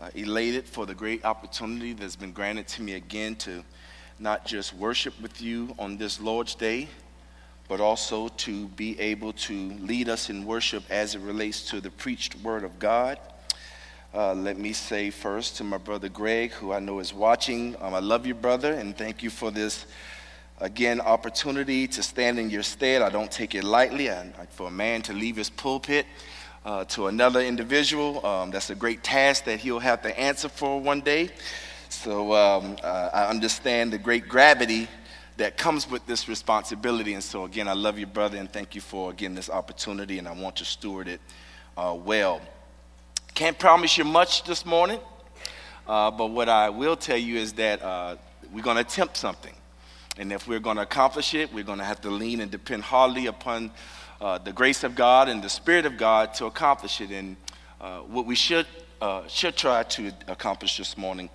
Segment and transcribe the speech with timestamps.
[0.00, 3.64] uh, elated for the great opportunity that's been granted to me again to
[4.18, 6.88] not just worship with you on this Lord's Day,
[7.68, 11.90] but also to be able to lead us in worship as it relates to the
[11.90, 13.18] preached Word of God.
[14.14, 17.92] Uh, let me say first to my brother Greg, who I know is watching, um,
[17.92, 19.84] I love you, brother, and thank you for this,
[20.60, 23.02] again, opportunity to stand in your stead.
[23.02, 24.10] I don't take it lightly.
[24.10, 26.06] I, for a man to leave his pulpit
[26.68, 28.24] uh, to another individual.
[28.26, 31.30] Um, that's a great task that he'll have to answer for one day.
[31.88, 34.86] So um, uh, I understand the great gravity
[35.38, 37.14] that comes with this responsibility.
[37.14, 40.28] And so, again, I love you, brother, and thank you for, again, this opportunity, and
[40.28, 41.22] I want to steward it
[41.78, 42.42] uh, well.
[43.34, 45.00] Can't promise you much this morning,
[45.86, 48.16] uh, but what I will tell you is that uh,
[48.52, 49.54] we're going to attempt something.
[50.18, 52.82] And if we're going to accomplish it, we're going to have to lean and depend
[52.82, 53.70] hardly upon
[54.20, 57.10] uh, the grace of God and the Spirit of God to accomplish it.
[57.10, 57.36] And
[57.80, 58.66] uh, what we should,
[59.00, 61.30] uh, should try to accomplish this morning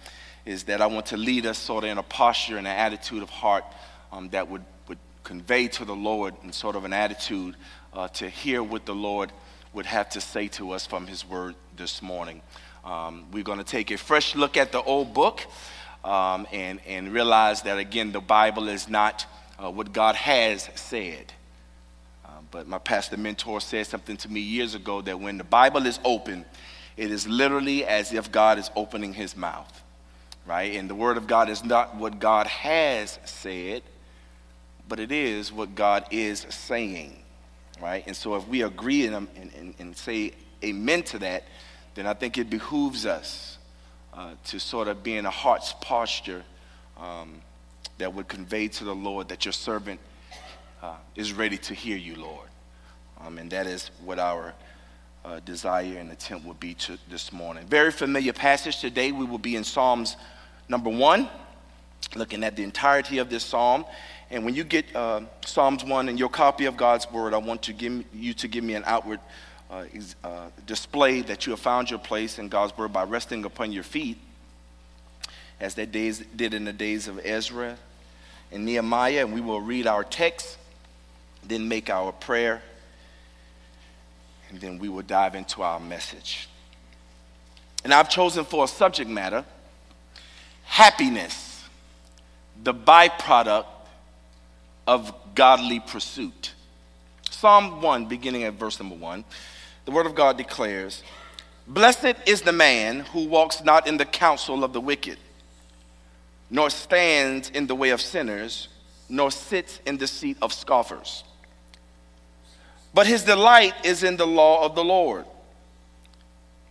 [0.45, 3.23] is that I want to lead us sort of in a posture and an attitude
[3.23, 3.63] of heart
[4.11, 7.55] um, that would, would convey to the Lord and sort of an attitude
[7.93, 9.31] uh, to hear what the Lord
[9.71, 12.41] would have to say to us from His Word this morning.
[12.83, 15.41] Um, we're going to take a fresh look at the old book
[16.03, 19.25] um, and, and realize that, again, the Bible is not
[19.57, 21.31] uh, what God has said.
[22.53, 25.99] But my pastor mentor said something to me years ago that when the Bible is
[26.05, 26.45] open,
[26.95, 29.81] it is literally as if God is opening his mouth,
[30.45, 30.75] right?
[30.75, 33.81] And the Word of God is not what God has said,
[34.87, 37.17] but it is what God is saying,
[37.81, 38.03] right?
[38.05, 40.33] And so if we agree and, and, and say
[40.63, 41.45] amen to that,
[41.95, 43.57] then I think it behooves us
[44.13, 46.43] uh, to sort of be in a heart's posture
[46.99, 47.41] um,
[47.97, 49.99] that would convey to the Lord that your servant
[50.83, 52.49] uh, is ready to hear you, Lord.
[53.21, 54.53] Um, and that is what our
[55.23, 57.65] uh, desire and attempt will be to this morning.
[57.67, 59.13] Very familiar passage today.
[59.13, 60.17] We will be in Psalms
[60.67, 61.29] number one,
[62.15, 63.85] looking at the entirety of this psalm.
[64.29, 67.61] And when you get uh, Psalms 1 in your copy of God's Word, I want
[67.63, 69.21] to give you to give me an outward
[69.71, 69.85] uh,
[70.23, 73.83] uh, display that you have found your place in God's Word by resting upon your
[73.83, 74.17] feet,
[75.61, 77.77] as they did in the days of Ezra
[78.51, 79.23] and Nehemiah.
[79.23, 80.57] And we will read our text
[81.47, 82.61] then make our prayer,
[84.49, 86.47] and then we will dive into our message.
[87.83, 89.43] And I've chosen for a subject matter
[90.63, 91.63] happiness,
[92.63, 93.65] the byproduct
[94.87, 96.53] of godly pursuit.
[97.29, 99.25] Psalm 1, beginning at verse number 1,
[99.85, 101.03] the Word of God declares
[101.67, 105.17] Blessed is the man who walks not in the counsel of the wicked,
[106.49, 108.67] nor stands in the way of sinners,
[109.09, 111.23] nor sits in the seat of scoffers
[112.93, 115.25] but his delight is in the law of the Lord.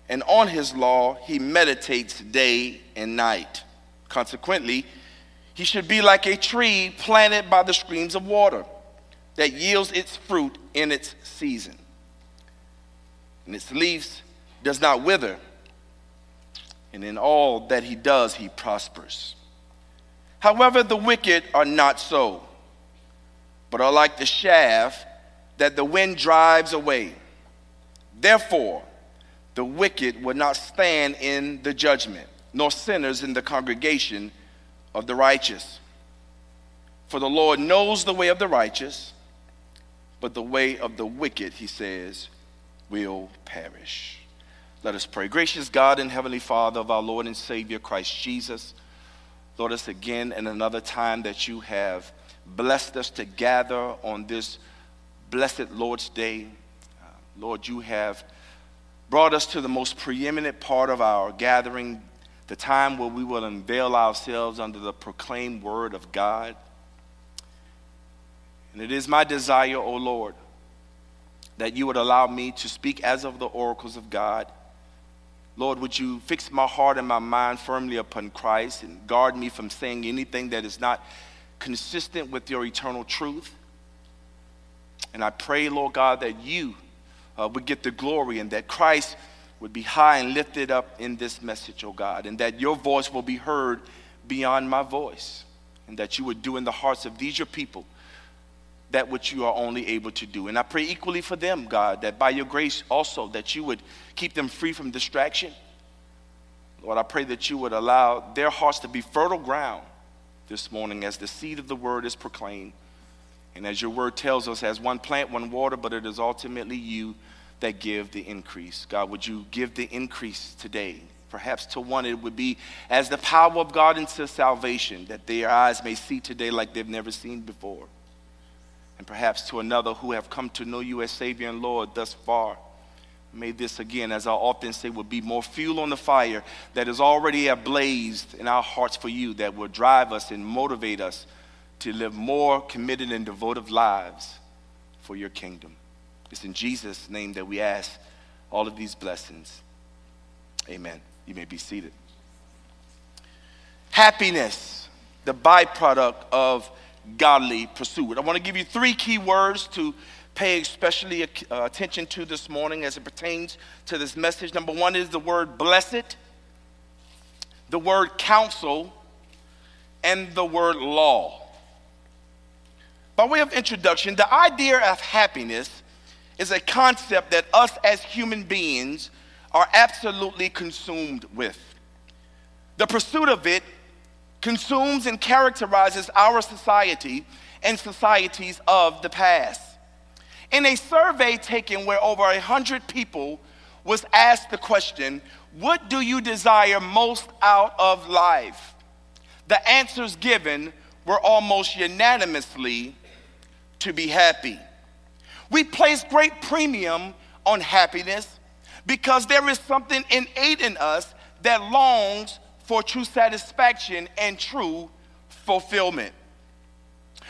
[0.08, 3.64] And on his law he meditates day and night.
[4.08, 4.84] Consequently,
[5.54, 8.64] he should be like a tree planted by the streams of water
[9.36, 11.76] that yields its fruit in its season.
[13.46, 14.22] And its leaves
[14.62, 15.38] does not wither.
[16.92, 19.34] And in all that he does, he prospers.
[20.38, 22.42] However, the wicked are not so,
[23.70, 25.06] but are like the shaft
[25.62, 27.14] that the wind drives away.
[28.20, 28.82] Therefore,
[29.54, 34.32] the wicked will not stand in the judgment, nor sinners in the congregation
[34.92, 35.78] of the righteous.
[37.06, 39.12] For the Lord knows the way of the righteous,
[40.20, 42.28] but the way of the wicked, he says,
[42.90, 44.18] will perish.
[44.82, 45.28] Let us pray.
[45.28, 48.74] Gracious God and Heavenly Father of our Lord and Savior Christ Jesus,
[49.58, 52.10] Lord, us again in another time that you have
[52.44, 54.58] blessed us to gather on this
[55.32, 56.46] blessed Lord's Day.
[57.02, 57.06] Uh,
[57.38, 58.22] Lord, you have
[59.08, 62.02] brought us to the most preeminent part of our gathering,
[62.48, 66.54] the time where we will unveil ourselves under the proclaimed word of God.
[68.74, 70.34] And it is my desire, O oh Lord,
[71.56, 74.52] that you would allow me to speak as of the oracles of God.
[75.56, 79.48] Lord, would you fix my heart and my mind firmly upon Christ and guard me
[79.48, 81.02] from saying anything that is not
[81.58, 83.54] consistent with your eternal truth?
[85.14, 86.74] And I pray, Lord God, that you
[87.38, 89.16] uh, would get the glory and that Christ
[89.60, 93.12] would be high and lifted up in this message, oh God, and that your voice
[93.12, 93.80] will be heard
[94.26, 95.44] beyond my voice,
[95.86, 97.84] and that you would do in the hearts of these your people
[98.92, 100.48] that which you are only able to do.
[100.48, 103.82] And I pray equally for them, God, that by your grace also that you would
[104.14, 105.52] keep them free from distraction.
[106.82, 109.84] Lord, I pray that you would allow their hearts to be fertile ground
[110.48, 112.72] this morning as the seed of the word is proclaimed.
[113.54, 116.76] And as your word tells us, as one plant, one water, but it is ultimately
[116.76, 117.14] you
[117.60, 118.86] that give the increase.
[118.88, 121.00] God, would you give the increase today?
[121.30, 122.58] Perhaps to one, it would be
[122.90, 126.88] as the power of God into salvation, that their eyes may see today like they've
[126.88, 127.86] never seen before.
[128.98, 132.12] And perhaps to another who have come to know you as Savior and Lord thus
[132.12, 132.56] far.
[133.32, 136.44] May this again, as I often say, would be more fuel on the fire
[136.74, 141.00] that is already ablazed in our hearts for you, that will drive us and motivate
[141.00, 141.26] us
[141.82, 144.38] to live more committed and devoted lives
[145.00, 145.74] for your kingdom.
[146.30, 147.98] It's in Jesus' name that we ask
[148.52, 149.62] all of these blessings.
[150.68, 151.00] Amen.
[151.26, 151.90] You may be seated.
[153.90, 154.88] Happiness,
[155.24, 156.70] the byproduct of
[157.18, 158.16] godly pursuit.
[158.16, 159.92] I want to give you three key words to
[160.36, 164.54] pay especially uh, attention to this morning as it pertains to this message.
[164.54, 166.16] Number one is the word blessed,
[167.70, 168.92] the word counsel,
[170.04, 171.41] and the word law.
[173.16, 175.82] By way of introduction, the idea of happiness
[176.38, 179.10] is a concept that us as human beings
[179.52, 181.58] are absolutely consumed with.
[182.78, 183.62] The pursuit of it
[184.40, 187.24] consumes and characterizes our society
[187.62, 189.60] and societies of the past.
[190.50, 193.40] In a survey taken where over 100 people
[193.84, 195.22] was asked the question,
[195.58, 198.74] What do you desire most out of life?
[199.48, 200.72] The answers given
[201.04, 202.94] were almost unanimously
[203.82, 204.58] to be happy.
[205.50, 207.14] We place great premium
[207.44, 208.38] on happiness
[208.86, 214.88] because there is something innate in us that longs for true satisfaction and true
[215.28, 216.12] fulfillment.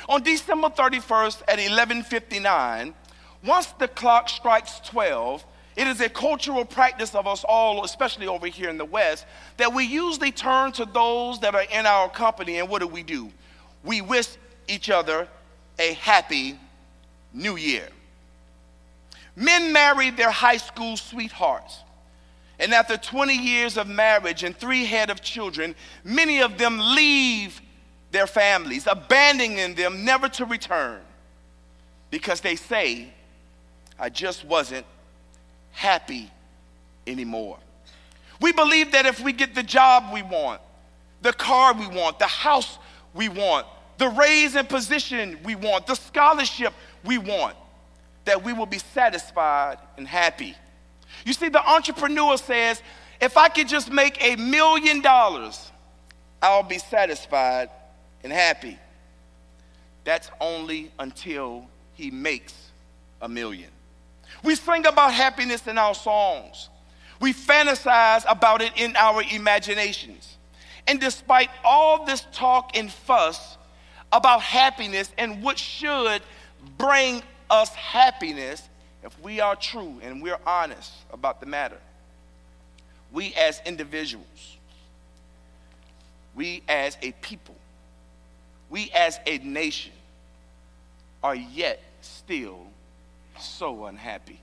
[0.09, 2.95] On December 31st at 11:59,
[3.43, 5.45] once the clock strikes 12,
[5.75, 9.25] it is a cultural practice of us all, especially over here in the West,
[9.57, 13.03] that we usually turn to those that are in our company and what do we
[13.03, 13.33] do?
[13.83, 14.29] We wish
[14.69, 15.29] each other
[15.79, 16.59] a happy
[17.33, 17.89] new year.
[19.35, 21.79] Men married their high school sweethearts.
[22.59, 25.75] And after 20 years of marriage and three head of children,
[26.05, 27.61] many of them leave
[28.11, 31.01] their families, abandoning them never to return
[32.11, 33.09] because they say,
[33.99, 34.87] I just wasn't
[35.73, 36.31] happy
[37.07, 37.59] anymore.
[38.41, 40.61] We believe that if we get the job we want,
[41.23, 42.79] the car we want, the house
[43.15, 43.67] we want,
[44.03, 46.73] the raise and position we want, the scholarship
[47.05, 47.55] we want,
[48.25, 50.57] that we will be satisfied and happy.
[51.25, 52.83] You see, the entrepreneur says,
[53.21, 55.71] if I could just make a million dollars,
[56.43, 57.71] I'll be satisfied
[58.25, 58.77] and happy.
[60.03, 62.55] That's only until he makes
[63.21, 63.71] a million.
[64.43, 66.71] We sing about happiness in our songs.
[67.21, 70.39] We fantasize about it in our imaginations.
[70.89, 73.59] And despite all this talk and fuss
[74.13, 76.23] about happiness and what should
[76.79, 78.69] bring us happiness,
[79.03, 81.79] if we are true and we're honest about the matter,
[83.11, 84.57] we as individuals,
[86.35, 87.57] we as a people,
[88.71, 89.93] we as a nation
[91.23, 92.61] are yet still
[93.39, 94.41] so unhappy.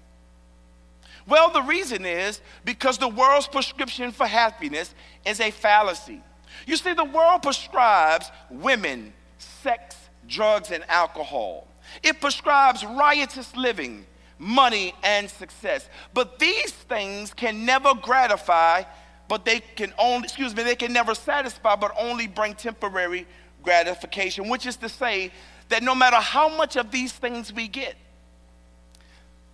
[1.27, 4.93] Well, the reason is because the world's prescription for happiness
[5.25, 6.21] is a fallacy.
[6.65, 9.13] You see, the world prescribes women,
[9.61, 9.95] sex,
[10.27, 11.67] drugs, and alcohol.
[12.03, 14.05] It prescribes riotous living,
[14.37, 15.89] money, and success.
[16.13, 18.83] But these things can never gratify,
[19.27, 23.27] but they can only, excuse me, they can never satisfy, but only bring temporary
[23.63, 25.31] gratification, which is to say
[25.69, 27.95] that no matter how much of these things we get,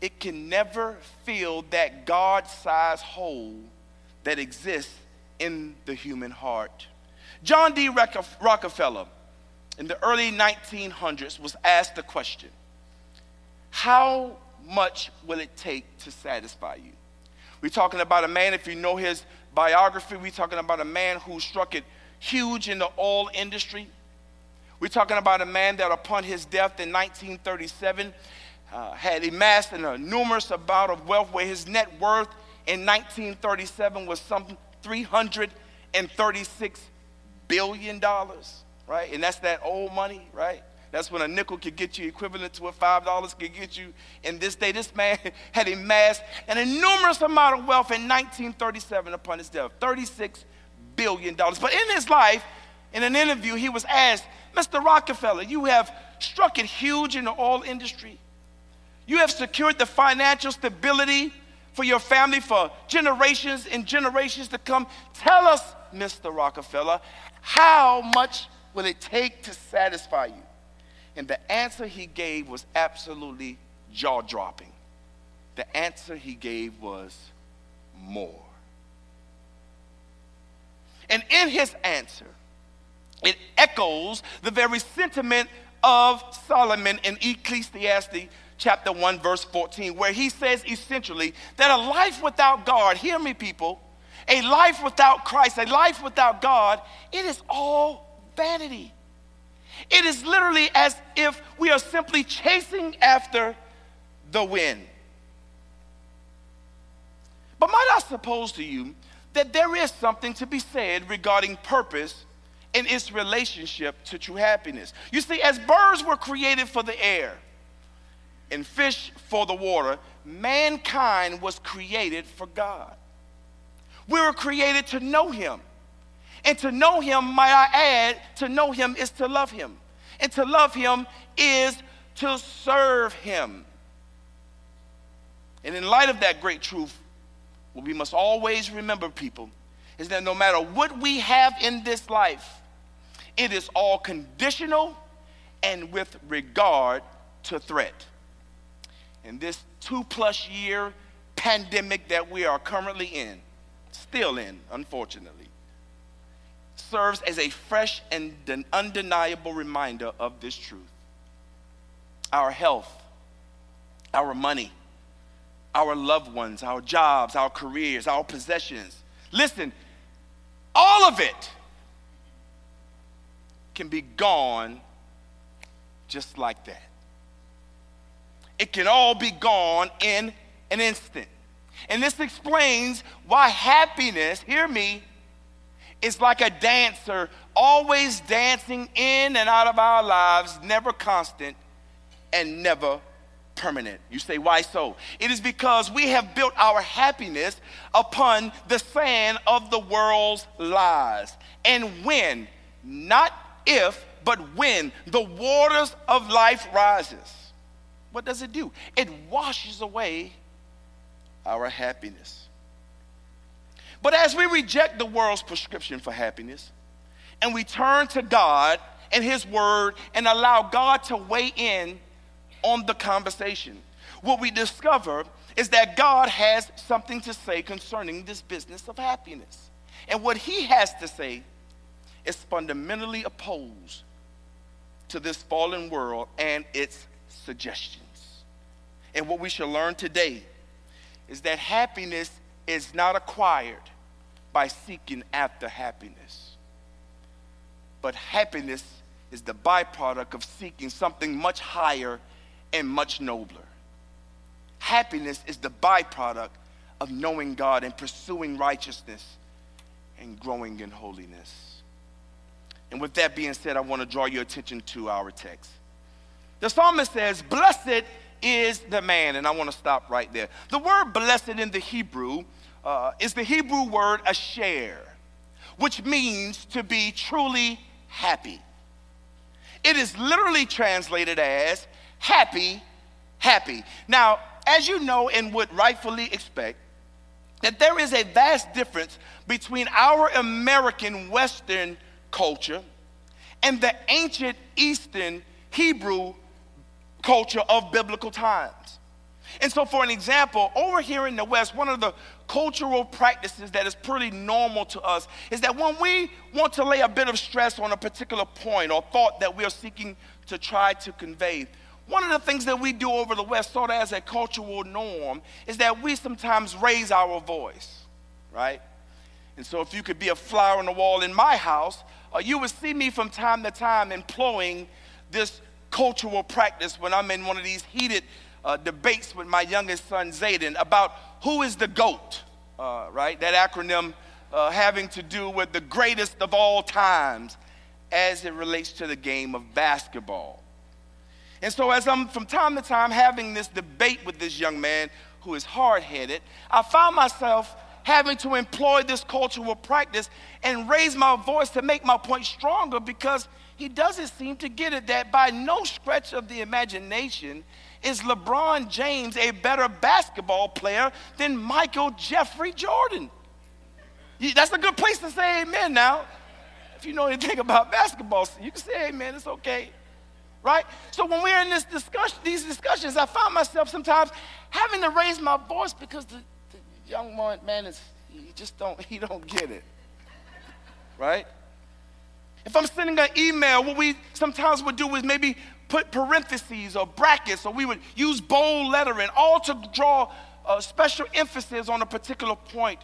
[0.01, 3.55] it can never fill that God sized hole
[4.23, 4.93] that exists
[5.39, 6.87] in the human heart.
[7.43, 7.89] John D.
[7.89, 9.07] Rockefeller
[9.77, 12.49] in the early 1900s was asked the question
[13.69, 16.91] How much will it take to satisfy you?
[17.61, 21.17] We're talking about a man, if you know his biography, we're talking about a man
[21.19, 21.83] who struck it
[22.19, 23.87] huge in the oil industry.
[24.79, 28.13] We're talking about a man that, upon his death in 1937,
[28.73, 32.27] uh, had amassed an enormous amount of wealth, where his net worth
[32.67, 36.81] in 1937 was some 336
[37.47, 39.11] billion dollars, right?
[39.13, 40.63] And that's that old money, right?
[40.91, 44.39] That's when a nickel could get you equivalent to what $5 could get you in
[44.39, 44.71] this day.
[44.71, 45.17] This man
[45.51, 50.45] had amassed an enormous amount of wealth in 1937 upon his death $36
[50.95, 51.35] billion.
[51.35, 52.43] But in his life,
[52.93, 54.23] in an interview, he was asked,
[54.55, 54.81] Mr.
[54.81, 58.17] Rockefeller, you have struck it huge in the oil industry.
[59.05, 61.33] You have secured the financial stability
[61.73, 64.87] for your family for generations and generations to come.
[65.13, 65.61] Tell us,
[65.93, 66.33] Mr.
[66.33, 67.01] Rockefeller,
[67.41, 70.43] how much will it take to satisfy you?
[71.15, 73.57] And the answer he gave was absolutely
[73.93, 74.71] jaw dropping.
[75.55, 77.17] The answer he gave was
[77.97, 78.41] more.
[81.09, 82.25] And in his answer,
[83.23, 85.49] it echoes the very sentiment
[85.83, 88.27] of Solomon in Ecclesiastes
[88.57, 93.33] chapter 1, verse 14, where he says essentially that a life without God, hear me,
[93.33, 93.79] people,
[94.27, 98.04] a life without Christ, a life without God, it is all
[98.35, 98.93] vanity.
[99.89, 103.55] It is literally as if we are simply chasing after
[104.31, 104.85] the wind.
[107.59, 108.95] But might I suppose to you
[109.33, 112.25] that there is something to be said regarding purpose
[112.73, 114.93] and its relationship to true happiness?
[115.11, 117.37] You see, as birds were created for the air
[118.51, 122.93] and fish for the water, mankind was created for God.
[124.07, 125.59] We were created to know Him.
[126.45, 129.77] And to know him, might I add, to know him is to love him.
[130.19, 131.75] And to love him is
[132.15, 133.65] to serve him.
[135.63, 136.95] And in light of that great truth,
[137.73, 139.49] what we must always remember, people,
[139.97, 142.61] is that no matter what we have in this life,
[143.35, 144.95] it is all conditional
[145.63, 147.01] and with regard
[147.43, 148.05] to threat.
[149.23, 150.93] In this two plus year
[151.35, 153.39] pandemic that we are currently in,
[153.91, 155.47] still in, unfortunately,
[156.75, 160.81] serves as a fresh and an undeniable reminder of this truth.
[162.31, 162.91] Our health,
[164.13, 164.71] our money,
[165.73, 168.97] our loved ones, our jobs, our careers, our possessions.
[169.31, 169.71] Listen,
[170.73, 171.51] all of it
[173.73, 174.79] can be gone
[176.07, 176.83] just like that.
[178.57, 180.33] It can all be gone in
[180.71, 181.27] an instant.
[181.89, 185.03] And this explains why happiness, hear me,
[186.05, 191.57] is like a dancer, always dancing in and out of our lives, never constant
[192.31, 192.99] and never
[193.55, 193.99] permanent.
[194.11, 194.97] You say, why so?
[195.19, 197.59] It is because we have built our happiness
[197.93, 201.33] upon the sand of the world's lies.
[201.63, 202.47] And when,
[202.83, 203.33] not
[203.65, 207.33] if, but when the waters of life rises,
[208.11, 208.71] what does it do?
[208.95, 210.33] It washes away
[211.45, 212.44] our happiness.
[214.05, 216.71] But as we reject the world's prescription for happiness
[217.41, 218.79] and we turn to God
[219.11, 221.99] and His Word and allow God to weigh in
[222.61, 223.81] on the conversation,
[224.21, 225.23] what we discover
[225.57, 229.71] is that God has something to say concerning this business of happiness.
[230.07, 231.41] And what He has to say
[232.25, 234.03] is fundamentally opposed
[235.07, 238.43] to this fallen world and its suggestions.
[239.15, 240.43] And what we shall learn today
[241.27, 242.29] is that happiness
[242.67, 243.81] is not acquired
[244.55, 246.55] by seeking after happiness.
[248.01, 248.85] But happiness
[249.29, 252.21] is the byproduct of seeking something much higher
[252.71, 253.67] and much nobler.
[254.79, 256.51] Happiness is the byproduct
[257.01, 259.35] of knowing God and pursuing righteousness
[260.21, 261.81] and growing in holiness.
[262.91, 265.69] And with that being said, I want to draw your attention to our text.
[266.61, 268.05] The psalmist says, Blessed
[268.41, 270.47] is the man, and I want to stop right there.
[270.69, 272.45] The word blessed in the Hebrew
[272.85, 274.97] uh, is the Hebrew word asher,
[275.77, 278.61] which means to be truly happy.
[279.83, 281.87] It is literally translated as
[282.19, 282.81] happy,
[283.39, 283.83] happy.
[284.07, 286.77] Now, as you know and would rightfully expect,
[287.61, 291.97] that there is a vast difference between our American Western
[292.31, 292.81] culture
[293.63, 296.33] and the ancient Eastern Hebrew
[297.21, 298.99] culture of biblical times.
[299.61, 302.13] And so, for an example, over here in the West, one of the
[302.47, 307.01] cultural practices that is pretty normal to us is that when we want to lay
[307.01, 310.15] a bit of stress on a particular point or thought that we are seeking
[310.47, 311.67] to try to convey,
[312.07, 314.83] one of the things that we do over the West, sort of as a cultural
[314.83, 318.05] norm, is that we sometimes raise our voice,
[318.53, 318.81] right?
[319.57, 322.39] And so, if you could be a flower on the wall in my house, uh,
[322.39, 324.87] you would see me from time to time employing
[325.31, 328.23] this cultural practice when I'm in one of these heated
[328.65, 332.41] uh, debates with my youngest son, Zayden, about who is the GOAT,
[332.79, 333.39] uh, right?
[333.39, 334.15] That acronym
[334.51, 337.55] uh, having to do with the greatest of all times
[338.11, 340.63] as it relates to the game of basketball.
[341.61, 345.11] And so, as I'm from time to time having this debate with this young man
[345.41, 350.31] who is hard headed, I found myself having to employ this cultural practice
[350.63, 354.93] and raise my voice to make my point stronger because he doesn't seem to get
[354.93, 357.63] it that by no stretch of the imagination
[358.05, 363.29] is LeBron James a better basketball player than Michael Jeffrey Jordan.
[364.53, 366.21] That's a good place to say amen now.
[366.97, 369.89] If you know anything about basketball, you can say amen, it's okay.
[370.63, 370.85] Right?
[371.11, 374.31] So when we're in this discussion, these discussions, I find myself sometimes
[374.69, 376.37] having to raise my voice because the,
[376.71, 377.35] the young
[377.65, 379.83] man is he just don't he don't get it.
[381.17, 381.45] Right?
[382.65, 385.55] If I'm sending an email, what we sometimes would do is maybe
[385.95, 390.29] put parentheses or brackets, or we would use bold lettering, all to draw
[390.67, 392.99] a special emphasis on a particular point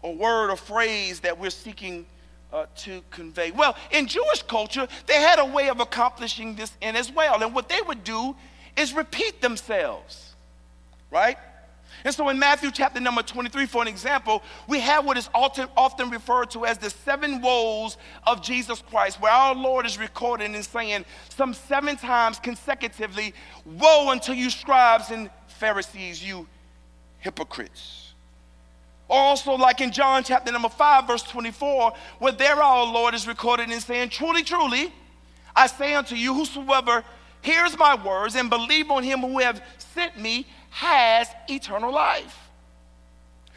[0.00, 2.06] or word or phrase that we're seeking
[2.52, 3.50] uh, to convey.
[3.50, 7.42] Well, in Jewish culture, they had a way of accomplishing this in as well.
[7.42, 8.36] And what they would do
[8.76, 10.36] is repeat themselves,
[11.10, 11.38] right?
[12.06, 15.66] And so in Matthew chapter number 23, for an example, we have what is often,
[15.76, 20.52] often referred to as the seven woes of Jesus Christ, where our Lord is recorded
[20.52, 23.34] and saying some seven times consecutively,
[23.64, 26.46] Woe unto you, scribes and Pharisees, you
[27.18, 28.14] hypocrites.
[29.10, 33.68] Also, like in John chapter number 5, verse 24, where there our Lord is recorded
[33.68, 34.92] and saying, Truly, truly,
[35.56, 37.02] I say unto you, whosoever
[37.42, 40.46] hears my words and believe on him who have sent me
[40.76, 42.50] has eternal life.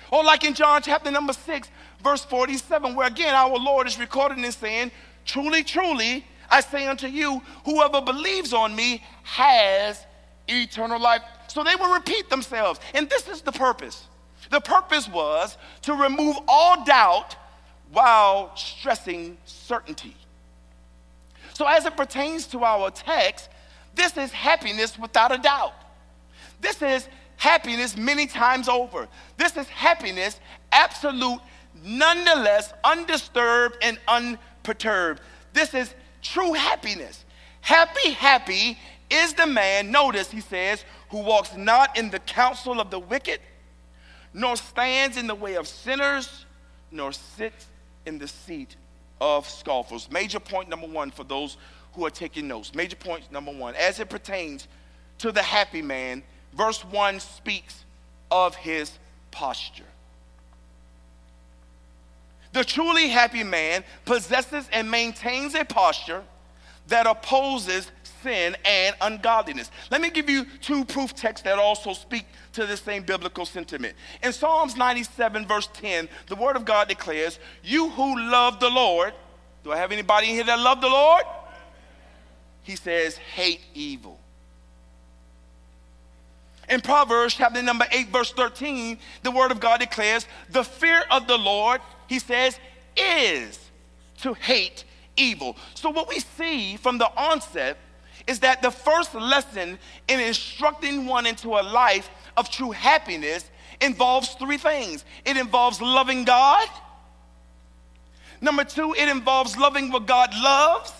[0.09, 1.69] Or like in John chapter number 6,
[2.01, 4.91] verse 47, where again our Lord is recorded and saying,
[5.25, 10.05] Truly, truly, I say unto you, whoever believes on me has
[10.47, 11.21] eternal life.
[11.49, 12.79] So they will repeat themselves.
[12.93, 14.07] And this is the purpose.
[14.49, 17.35] The purpose was to remove all doubt
[17.91, 20.15] while stressing certainty.
[21.53, 23.49] So, as it pertains to our text,
[23.93, 25.73] this is happiness without a doubt.
[26.61, 29.07] This is happiness many times over.
[29.37, 30.39] This is happiness,
[30.71, 31.39] absolute,
[31.83, 35.21] nonetheless, undisturbed and unperturbed.
[35.53, 37.25] This is true happiness.
[37.61, 38.77] Happy, happy
[39.09, 43.39] is the man, notice he says, who walks not in the counsel of the wicked,
[44.33, 46.45] nor stands in the way of sinners,
[46.91, 47.67] nor sits
[48.05, 48.75] in the seat
[49.19, 50.09] of scoffers.
[50.11, 51.57] Major point number one for those
[51.93, 52.75] who are taking notes.
[52.75, 54.67] Major point number one, as it pertains
[55.17, 57.83] to the happy man, verse 1 speaks
[58.31, 58.97] of his
[59.31, 59.83] posture.
[62.51, 66.23] The truly happy man possesses and maintains a posture
[66.87, 67.91] that opposes
[68.23, 69.69] sin and ungodliness.
[69.91, 73.95] Let me give you two proof texts that also speak to the same biblical sentiment.
[74.23, 79.13] In Psalms 97, verse 10, the word of God declares, You who love the Lord,
[79.63, 81.23] do I have anybody in here that love the Lord?
[82.63, 84.18] He says, hate evil.
[86.69, 91.27] In Proverbs chapter number 8, verse 13, the word of God declares, The fear of
[91.27, 92.59] the Lord, he says,
[92.95, 93.59] is
[94.21, 94.83] to hate
[95.17, 95.57] evil.
[95.73, 97.77] So, what we see from the onset
[98.27, 103.49] is that the first lesson in instructing one into a life of true happiness
[103.81, 106.67] involves three things it involves loving God.
[108.41, 110.93] Number two, it involves loving what God loves.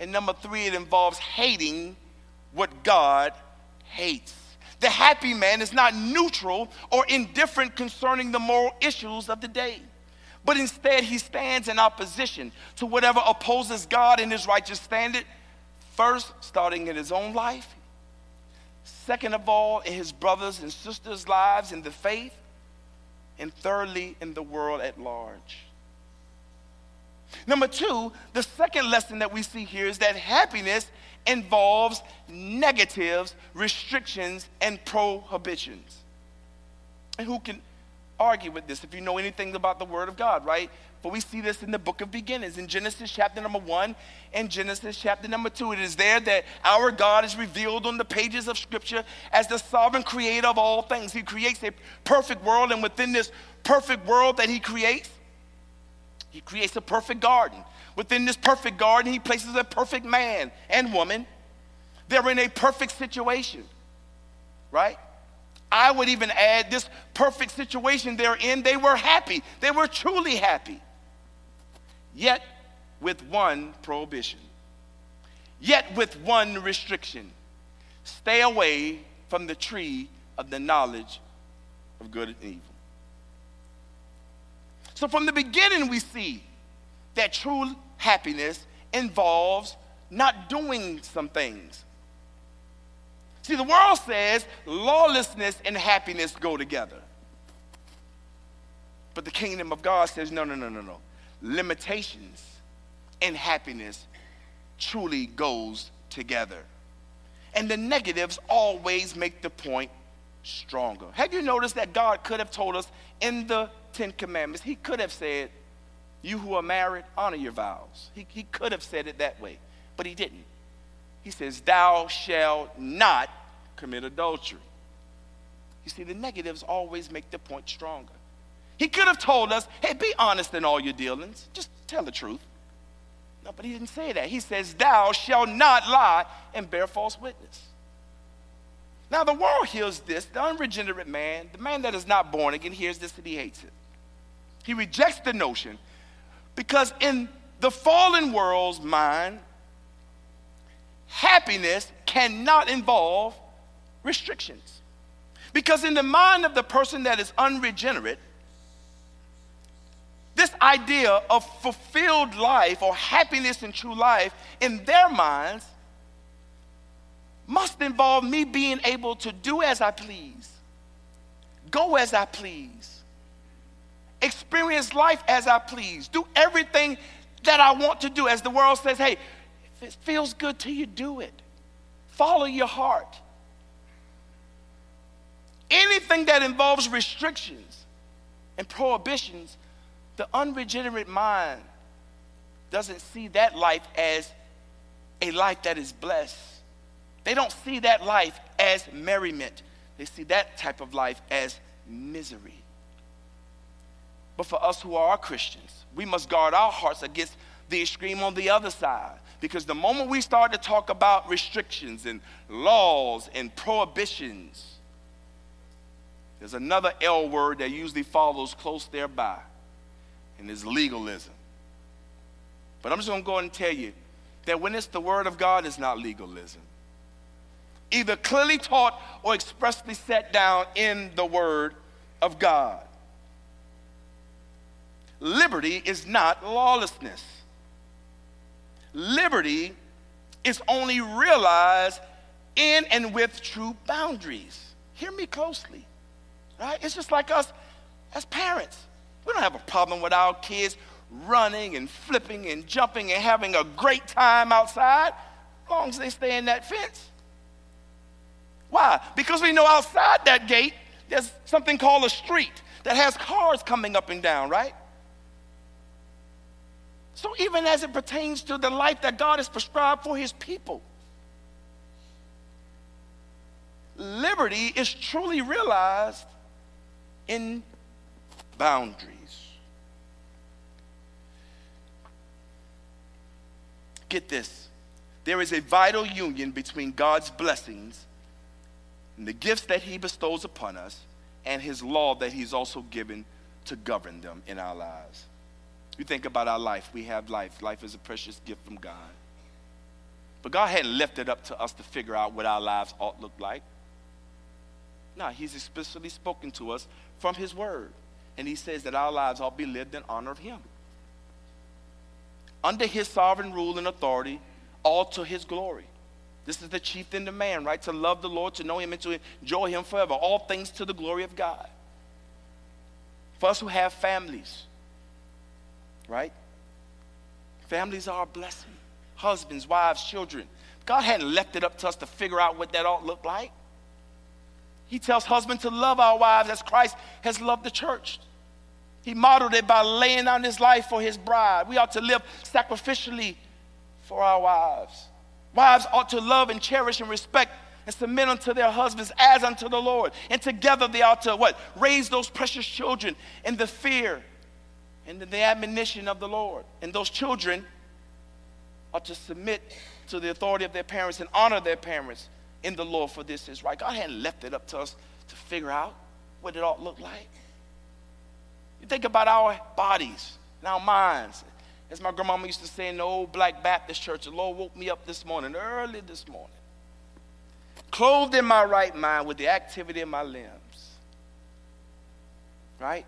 [0.00, 1.96] And number three, it involves hating
[2.52, 3.32] what God
[3.84, 4.34] hates.
[4.80, 9.82] The happy man is not neutral or indifferent concerning the moral issues of the day,
[10.44, 15.24] but instead he stands in opposition to whatever opposes God and his righteous standard,
[15.96, 17.74] first, starting in his own life,
[18.84, 22.34] second of all, in his brothers and sisters' lives in the faith,
[23.38, 25.58] and thirdly, in the world at large.
[27.46, 30.90] Number two, the second lesson that we see here is that happiness
[31.26, 35.98] involves negatives, restrictions, and prohibitions.
[37.18, 37.60] And who can
[38.18, 40.70] argue with this if you know anything about the Word of God, right?
[41.02, 43.94] But we see this in the book of beginnings, in Genesis chapter number one
[44.32, 45.72] and Genesis chapter number two.
[45.72, 49.58] It is there that our God is revealed on the pages of Scripture as the
[49.58, 51.12] sovereign creator of all things.
[51.12, 51.70] He creates a
[52.02, 53.30] perfect world, and within this
[53.62, 55.08] perfect world that He creates,
[56.30, 57.58] He creates a perfect garden.
[57.96, 61.26] Within this perfect garden, he places a perfect man and woman.
[62.08, 63.64] They're in a perfect situation,
[64.70, 64.98] right?
[65.70, 69.42] I would even add this perfect situation they're in, they were happy.
[69.60, 70.80] They were truly happy.
[72.14, 72.42] Yet
[73.00, 74.40] with one prohibition,
[75.60, 77.30] yet with one restriction
[78.04, 81.20] stay away from the tree of the knowledge
[82.00, 82.67] of good and evil.
[84.98, 86.42] So from the beginning, we see
[87.14, 89.76] that true happiness involves
[90.10, 91.84] not doing some things.
[93.42, 96.96] See, the world says lawlessness and happiness go together.
[99.14, 100.98] But the kingdom of God says, no, no, no, no, no.
[101.42, 102.44] Limitations
[103.22, 104.04] and happiness
[104.80, 106.64] truly goes together.
[107.54, 109.92] And the negatives always make the point
[110.42, 111.06] stronger.
[111.12, 115.00] Have you noticed that God could have told us in the Ten Commandments, He could
[115.00, 115.50] have said,
[116.22, 118.10] You who are married, honor your vows.
[118.14, 119.58] He, he could have said it that way,
[119.96, 120.44] but He didn't.
[121.22, 123.30] He says, Thou shalt not
[123.76, 124.60] commit adultery.
[125.84, 128.12] You see, the negatives always make the point stronger.
[128.76, 132.12] He could have told us, Hey, be honest in all your dealings, just tell the
[132.12, 132.44] truth.
[133.44, 134.26] No, but he didn't say that.
[134.26, 137.67] He says, Thou shalt not lie and bear false witness.
[139.10, 140.26] Now, the world hears this.
[140.26, 143.62] The unregenerate man, the man that is not born again, hears this and he hates
[143.64, 143.72] it.
[144.64, 145.78] He rejects the notion
[146.54, 147.28] because in
[147.60, 149.38] the fallen world's mind,
[151.06, 153.34] happiness cannot involve
[154.02, 154.80] restrictions.
[155.52, 158.18] Because in the mind of the person that is unregenerate,
[160.34, 165.64] this idea of fulfilled life or happiness in true life in their minds
[167.48, 170.52] must involve me being able to do as I please,
[171.70, 173.00] go as I please,
[174.22, 176.98] experience life as I please, do everything
[177.44, 178.28] that I want to do.
[178.28, 179.16] As the world says, hey,
[179.80, 181.32] if it feels good to you, do it.
[182.08, 183.16] Follow your heart.
[185.70, 187.86] Anything that involves restrictions
[188.58, 189.56] and prohibitions
[190.16, 191.62] the unregenerate mind
[192.70, 194.30] doesn't see that life as
[195.22, 196.57] a life that is blessed.
[197.28, 199.62] They don't see that life as merriment.
[199.98, 202.62] They see that type of life as misery.
[204.38, 207.36] But for us who are Christians, we must guard our hearts against
[207.68, 209.18] the extreme on the other side.
[209.42, 214.76] Because the moment we start to talk about restrictions and laws and prohibitions,
[216.38, 219.36] there's another L word that usually follows close thereby
[220.38, 221.34] and it's legalism.
[222.80, 223.92] But I'm just going to go ahead and tell you
[224.46, 226.62] that when it's the Word of God, it's not legalism.
[227.90, 231.74] Either clearly taught or expressly set down in the Word
[232.20, 232.80] of God.
[235.20, 237.24] Liberty is not lawlessness.
[238.92, 239.74] Liberty
[240.44, 242.00] is only realized
[242.56, 244.74] in and with true boundaries.
[244.94, 245.86] Hear me closely,
[246.60, 246.78] right?
[246.82, 247.52] It's just like us
[248.14, 248.78] as parents.
[249.26, 250.76] We don't have a problem with our kids
[251.26, 255.12] running and flipping and jumping and having a great time outside
[255.64, 257.10] as long as they stay in that fence.
[258.70, 259.00] Why?
[259.16, 260.74] Because we know outside that gate
[261.08, 264.74] there's something called a street that has cars coming up and down, right?
[267.14, 270.82] So, even as it pertains to the life that God has prescribed for his people,
[273.96, 276.26] liberty is truly realized
[277.26, 277.62] in
[278.56, 279.48] boundaries.
[284.08, 284.68] Get this.
[285.24, 288.06] There is a vital union between God's blessings
[289.18, 291.00] and the gifts that He bestows upon us
[291.44, 293.24] and His law that He's also given
[293.66, 295.26] to govern them in our lives.
[295.98, 296.88] You think about our life.
[296.94, 297.60] We have life.
[297.60, 298.94] Life is a precious gift from God.
[300.42, 303.16] But God hadn't left it up to us to figure out what our lives ought
[303.16, 303.62] to look like.
[305.16, 306.86] No, He's explicitly spoken to us
[307.18, 307.90] from His Word.
[308.38, 310.60] And He says that our lives ought to be lived in honor of Him
[312.62, 314.40] under his sovereign rule and authority,
[314.82, 315.86] all to his glory.
[316.48, 317.80] This is the chief end of man, right?
[317.82, 320.14] To love the Lord, to know him, and to enjoy him forever.
[320.14, 321.68] All things to the glory of God.
[323.38, 324.62] For us who have families,
[326.08, 326.32] right?
[327.66, 328.70] Families are a blessing.
[329.16, 330.44] Husbands, wives, children.
[330.86, 333.26] God hadn't left it up to us to figure out what that ought to look
[333.26, 333.50] like.
[334.86, 338.20] He tells husbands to love our wives as Christ has loved the church.
[339.02, 341.68] He modeled it by laying down his life for his bride.
[341.68, 343.36] We ought to live sacrificially
[344.04, 345.08] for our wives.
[345.58, 347.50] Wives ought to love and cherish and respect
[347.84, 350.12] and submit unto their husbands as unto the Lord.
[350.30, 351.58] And together they ought to what?
[351.74, 354.22] Raise those precious children in the fear
[355.04, 356.64] and in the admonition of the Lord.
[356.80, 357.66] And those children
[358.94, 359.60] ought to submit
[360.10, 362.28] to the authority of their parents and honor their parents
[362.62, 363.76] in the Lord, for this is right.
[363.76, 364.94] God hadn't left it up to us
[365.26, 365.92] to figure out
[366.40, 367.28] what it ought to look like.
[368.80, 371.42] You think about our bodies and our minds.
[371.90, 374.76] As my grandmama used to say in the old black Baptist church, the Lord woke
[374.76, 376.50] me up this morning, early this morning,
[377.90, 380.50] clothed in my right mind with the activity of my limbs.
[382.78, 383.06] Right?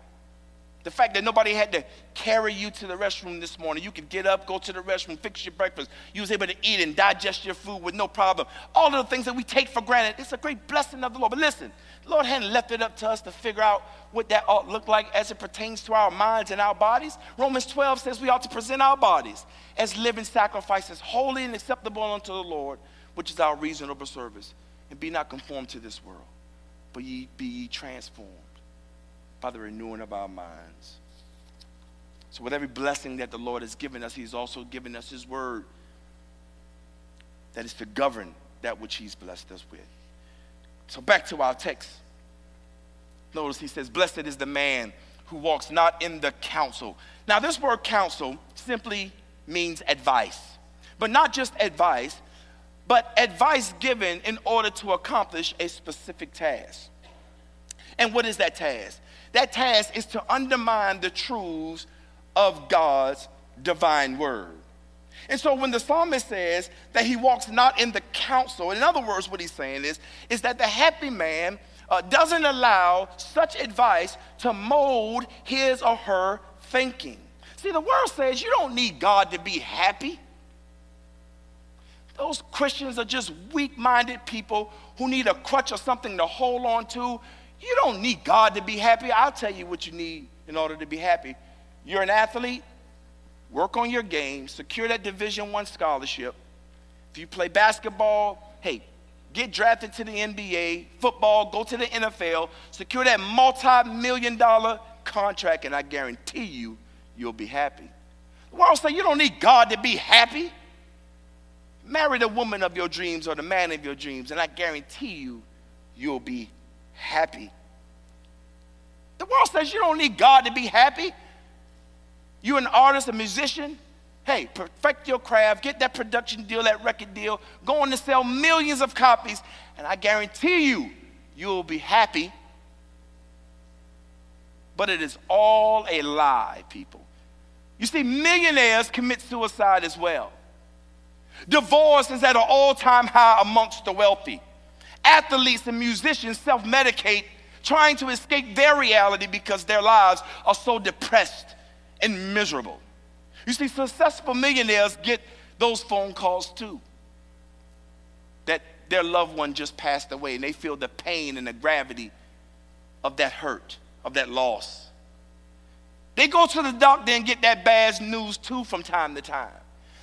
[0.83, 3.83] The fact that nobody had to carry you to the restroom this morning.
[3.83, 5.89] You could get up, go to the restroom, fix your breakfast.
[6.13, 8.47] You was able to eat and digest your food with no problem.
[8.73, 11.19] All of the things that we take for granted, it's a great blessing of the
[11.19, 11.31] Lord.
[11.31, 11.71] But listen,
[12.03, 14.71] the Lord hadn't left it up to us to figure out what that ought to
[14.71, 17.17] look like as it pertains to our minds and our bodies.
[17.37, 19.45] Romans 12 says we ought to present our bodies
[19.77, 22.79] as living sacrifices, holy and acceptable unto the Lord,
[23.15, 24.53] which is our reasonable service.
[24.89, 26.19] And be not conformed to this world,
[26.91, 28.40] but ye be ye transformed
[29.41, 30.97] by the renewing of our minds.
[32.29, 35.27] So, with every blessing that the Lord has given us, He's also given us His
[35.27, 35.65] word
[37.53, 39.81] that is to govern that which He's blessed us with.
[40.87, 41.89] So, back to our text.
[43.33, 44.93] Notice He says, Blessed is the man
[45.25, 46.97] who walks not in the counsel.
[47.27, 49.11] Now, this word counsel simply
[49.47, 50.39] means advice,
[50.99, 52.15] but not just advice,
[52.87, 56.89] but advice given in order to accomplish a specific task.
[57.97, 58.99] And what is that task?
[59.33, 61.87] That task is to undermine the truths
[62.35, 63.27] of God's
[63.61, 64.57] divine word.
[65.29, 69.01] And so when the psalmist says that he walks not in the counsel, in other
[69.01, 74.17] words, what he's saying is, is that the happy man uh, doesn't allow such advice
[74.39, 77.17] to mold his or her thinking.
[77.57, 80.19] See, the world says you don't need God to be happy.
[82.17, 86.65] Those Christians are just weak minded people who need a crutch or something to hold
[86.65, 87.19] on to
[87.61, 89.11] you don't need God to be happy.
[89.11, 91.35] I'll tell you what you need in order to be happy.
[91.85, 92.63] You're an athlete,
[93.51, 96.35] work on your game, secure that Division One scholarship.
[97.11, 98.83] If you play basketball, hey,
[99.33, 105.65] get drafted to the NBA, football, go to the NFL, secure that multi-million dollar contract,
[105.65, 106.77] and I guarantee you,
[107.17, 107.89] you'll be happy.
[108.51, 110.51] The world say you don't need God to be happy.
[111.85, 115.15] Marry the woman of your dreams or the man of your dreams, and I guarantee
[115.15, 115.41] you,
[115.95, 116.49] you'll be
[117.01, 117.51] happy.
[119.17, 121.11] The world says you don't need God to be happy.
[122.41, 123.77] You're an artist, a musician.
[124.23, 128.23] Hey, perfect your craft, get that production deal, that record deal, go on to sell
[128.23, 129.41] millions of copies,
[129.77, 130.91] and I guarantee you,
[131.35, 132.31] you'll be happy.
[134.77, 137.01] But it is all a lie, people.
[137.79, 140.31] You see, millionaires commit suicide as well.
[141.49, 144.39] Divorce is at an all time high amongst the wealthy.
[145.03, 147.25] Athletes and musicians self medicate,
[147.63, 151.55] trying to escape their reality because their lives are so depressed
[152.01, 152.79] and miserable.
[153.45, 155.21] You see, successful millionaires get
[155.57, 156.79] those phone calls too.
[158.45, 162.11] That their loved one just passed away and they feel the pain and the gravity
[163.03, 164.89] of that hurt, of that loss.
[166.15, 169.60] They go to the doctor and get that bad news too from time to time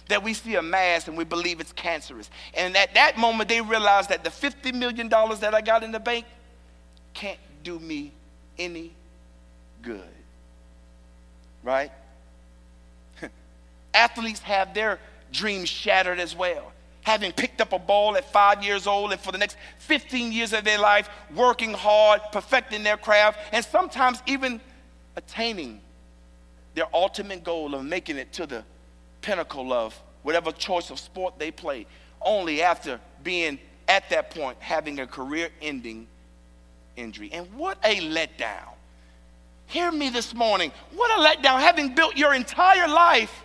[0.08, 2.30] that we see a mass and we believe it's cancerous.
[2.54, 6.00] And at that moment, they realize that the $50 million that I got in the
[6.00, 6.24] bank
[7.14, 8.12] can't do me
[8.58, 8.92] any
[9.82, 10.02] good.
[11.62, 11.92] Right?
[13.94, 14.98] Athletes have their
[15.30, 16.72] dreams shattered as well.
[17.02, 20.52] Having picked up a ball at five years old and for the next 15 years
[20.52, 24.60] of their life, working hard, perfecting their craft, and sometimes even
[25.16, 25.80] attaining
[26.74, 28.64] their ultimate goal of making it to the
[29.28, 31.86] pinnacle of whatever choice of sport they play,
[32.22, 36.06] only after being at that point having a career ending
[36.96, 37.30] injury.
[37.30, 38.72] And what a letdown.
[39.66, 40.72] Hear me this morning.
[40.94, 43.44] What a letdown having built your entire life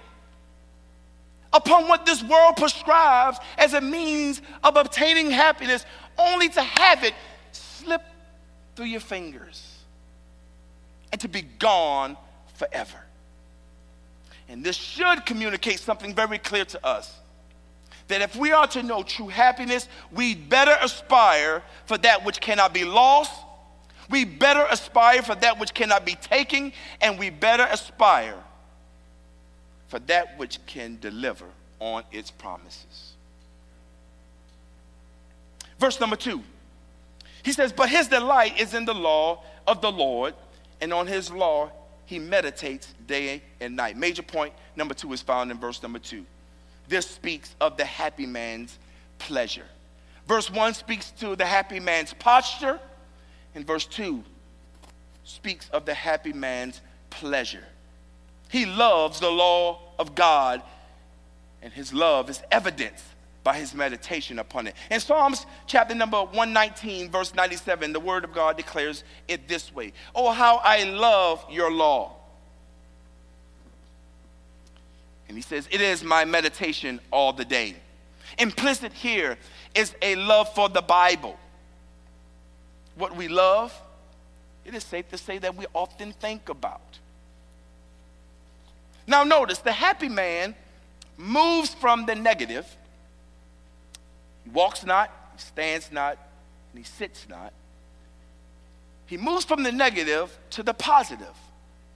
[1.52, 5.86] upon what this world prescribes as a means of obtaining happiness,
[6.18, 7.14] only to have it
[7.52, 8.04] slip
[8.78, 9.80] through your fingers
[11.12, 12.16] and to be gone
[12.56, 13.03] forever.
[14.54, 17.20] And this should communicate something very clear to us.
[18.08, 22.72] That if we are to know true happiness, we better aspire for that which cannot
[22.72, 23.32] be lost,
[24.12, 28.38] we better aspire for that which cannot be taken, and we better aspire
[29.88, 31.48] for that which can deliver
[31.80, 33.14] on its promises.
[35.80, 36.44] Verse number two,
[37.42, 40.36] he says, But his delight is in the law of the Lord,
[40.80, 41.72] and on his law
[42.06, 43.98] he meditates day and night.
[43.98, 46.26] Major point number two is found in verse number two.
[46.88, 48.78] This speaks of the happy man's
[49.20, 49.66] pleasure.
[50.28, 52.80] Verse one speaks to the happy man's posture,
[53.56, 54.24] and verse two
[55.24, 57.64] speaks of the happy man's pleasure.
[58.50, 60.62] He loves the law of God,
[61.62, 63.04] and his love is evidenced
[63.44, 64.76] by his meditation upon it.
[64.90, 69.94] In Psalms chapter number 119, verse 97, the word of God declares it this way
[70.16, 72.16] Oh, how I love your law.
[75.28, 77.76] And he says, It is my meditation all the day.
[78.38, 79.38] Implicit here
[79.76, 81.38] is a love for the Bible.
[82.96, 83.74] What we love,
[84.66, 87.00] it is safe to say that we often think about.
[89.06, 90.56] Now, notice the happy man
[91.18, 92.66] moves from the negative.
[94.44, 96.18] He walks not, he stands not,
[96.72, 97.54] and he sits not.
[99.06, 101.36] He moves from the negative to the positive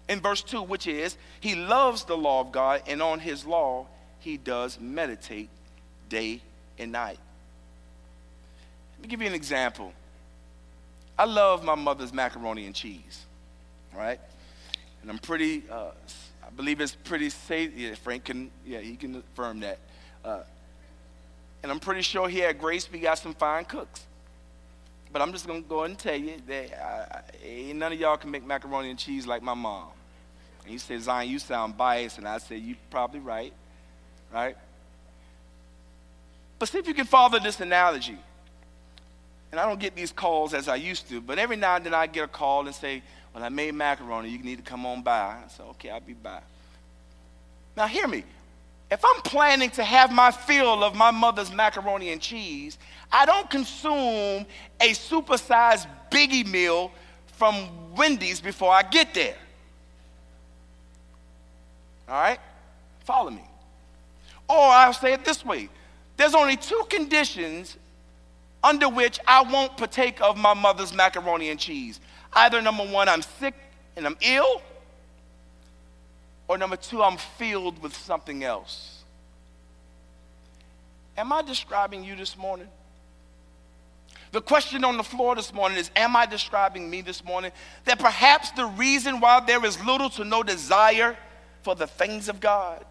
[0.10, 3.88] in verse 2, which is, He loves the law of God, and on His law
[4.20, 5.50] he does meditate
[6.10, 6.42] day
[6.78, 7.20] and night.
[8.96, 9.94] Let me give you an example.
[11.18, 13.26] I love my mother's macaroni and cheese,
[13.96, 14.20] right?
[15.02, 15.92] And I'm pretty, uh,
[16.46, 17.72] I believe it's pretty safe.
[17.76, 19.80] Yeah, Frank can, yeah, he can affirm that.
[20.24, 20.42] Uh,
[21.64, 24.06] and I'm pretty sure here at Grace we got some fine cooks.
[25.12, 28.32] But I'm just gonna go ahead and tell you that I, none of y'all can
[28.32, 29.90] make macaroni and cheese like my mom.
[30.64, 33.54] And you say, Zion, you sound biased, and I say, you probably right,
[34.34, 34.58] right?
[36.60, 38.18] But see if you can follow this analogy.
[39.52, 41.94] And I don't get these calls as I used to, but every now and then
[41.94, 43.02] I get a call and say,
[43.34, 45.12] Well, I made macaroni, you need to come on by.
[45.14, 46.42] I say, Okay, I'll be by.
[47.76, 48.24] Now, hear me.
[48.90, 52.78] If I'm planning to have my fill of my mother's macaroni and cheese,
[53.12, 54.46] I don't consume
[54.80, 56.92] a supersized biggie meal
[57.34, 59.36] from Wendy's before I get there.
[62.08, 62.40] All right?
[63.02, 63.44] Follow me.
[64.48, 65.70] Or I'll say it this way
[66.16, 67.78] there's only two conditions
[68.64, 72.00] under which I won't partake of my mother's macaroni and cheese.
[72.34, 73.54] Either number one, I'm sick
[73.96, 74.62] and I'm ill,
[76.48, 79.04] or number two, I'm filled with something else.
[81.18, 82.68] Am I describing you this morning?
[84.32, 87.52] The question on the floor this morning is Am I describing me this morning?
[87.86, 91.18] That perhaps the reason why there is little to no desire
[91.64, 92.86] for the things of God,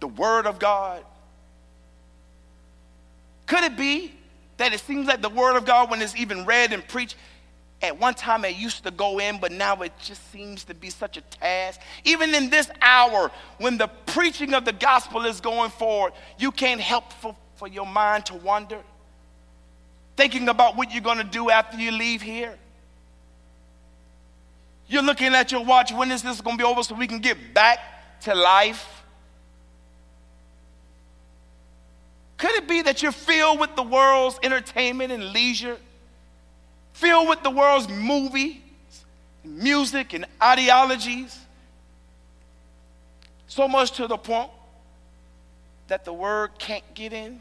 [0.00, 1.04] the Word of God,
[3.46, 4.14] could it be
[4.58, 7.16] that it seems like the Word of God, when it's even read and preached,
[7.82, 10.90] at one time it used to go in, but now it just seems to be
[10.90, 11.80] such a task.
[12.04, 16.80] Even in this hour, when the preaching of the gospel is going forward, you can't
[16.80, 18.80] help for, for your mind to wander,
[20.16, 22.58] thinking about what you're going to do after you leave here.
[24.86, 27.20] You're looking at your watch, when is this going to be over so we can
[27.20, 27.78] get back
[28.22, 29.04] to life?
[32.36, 35.76] Could it be that you're filled with the world's entertainment and leisure?
[37.00, 38.58] Filled with the world's movies,
[39.42, 41.34] music, and ideologies?
[43.46, 44.50] So much to the point
[45.88, 47.40] that the word can't get in.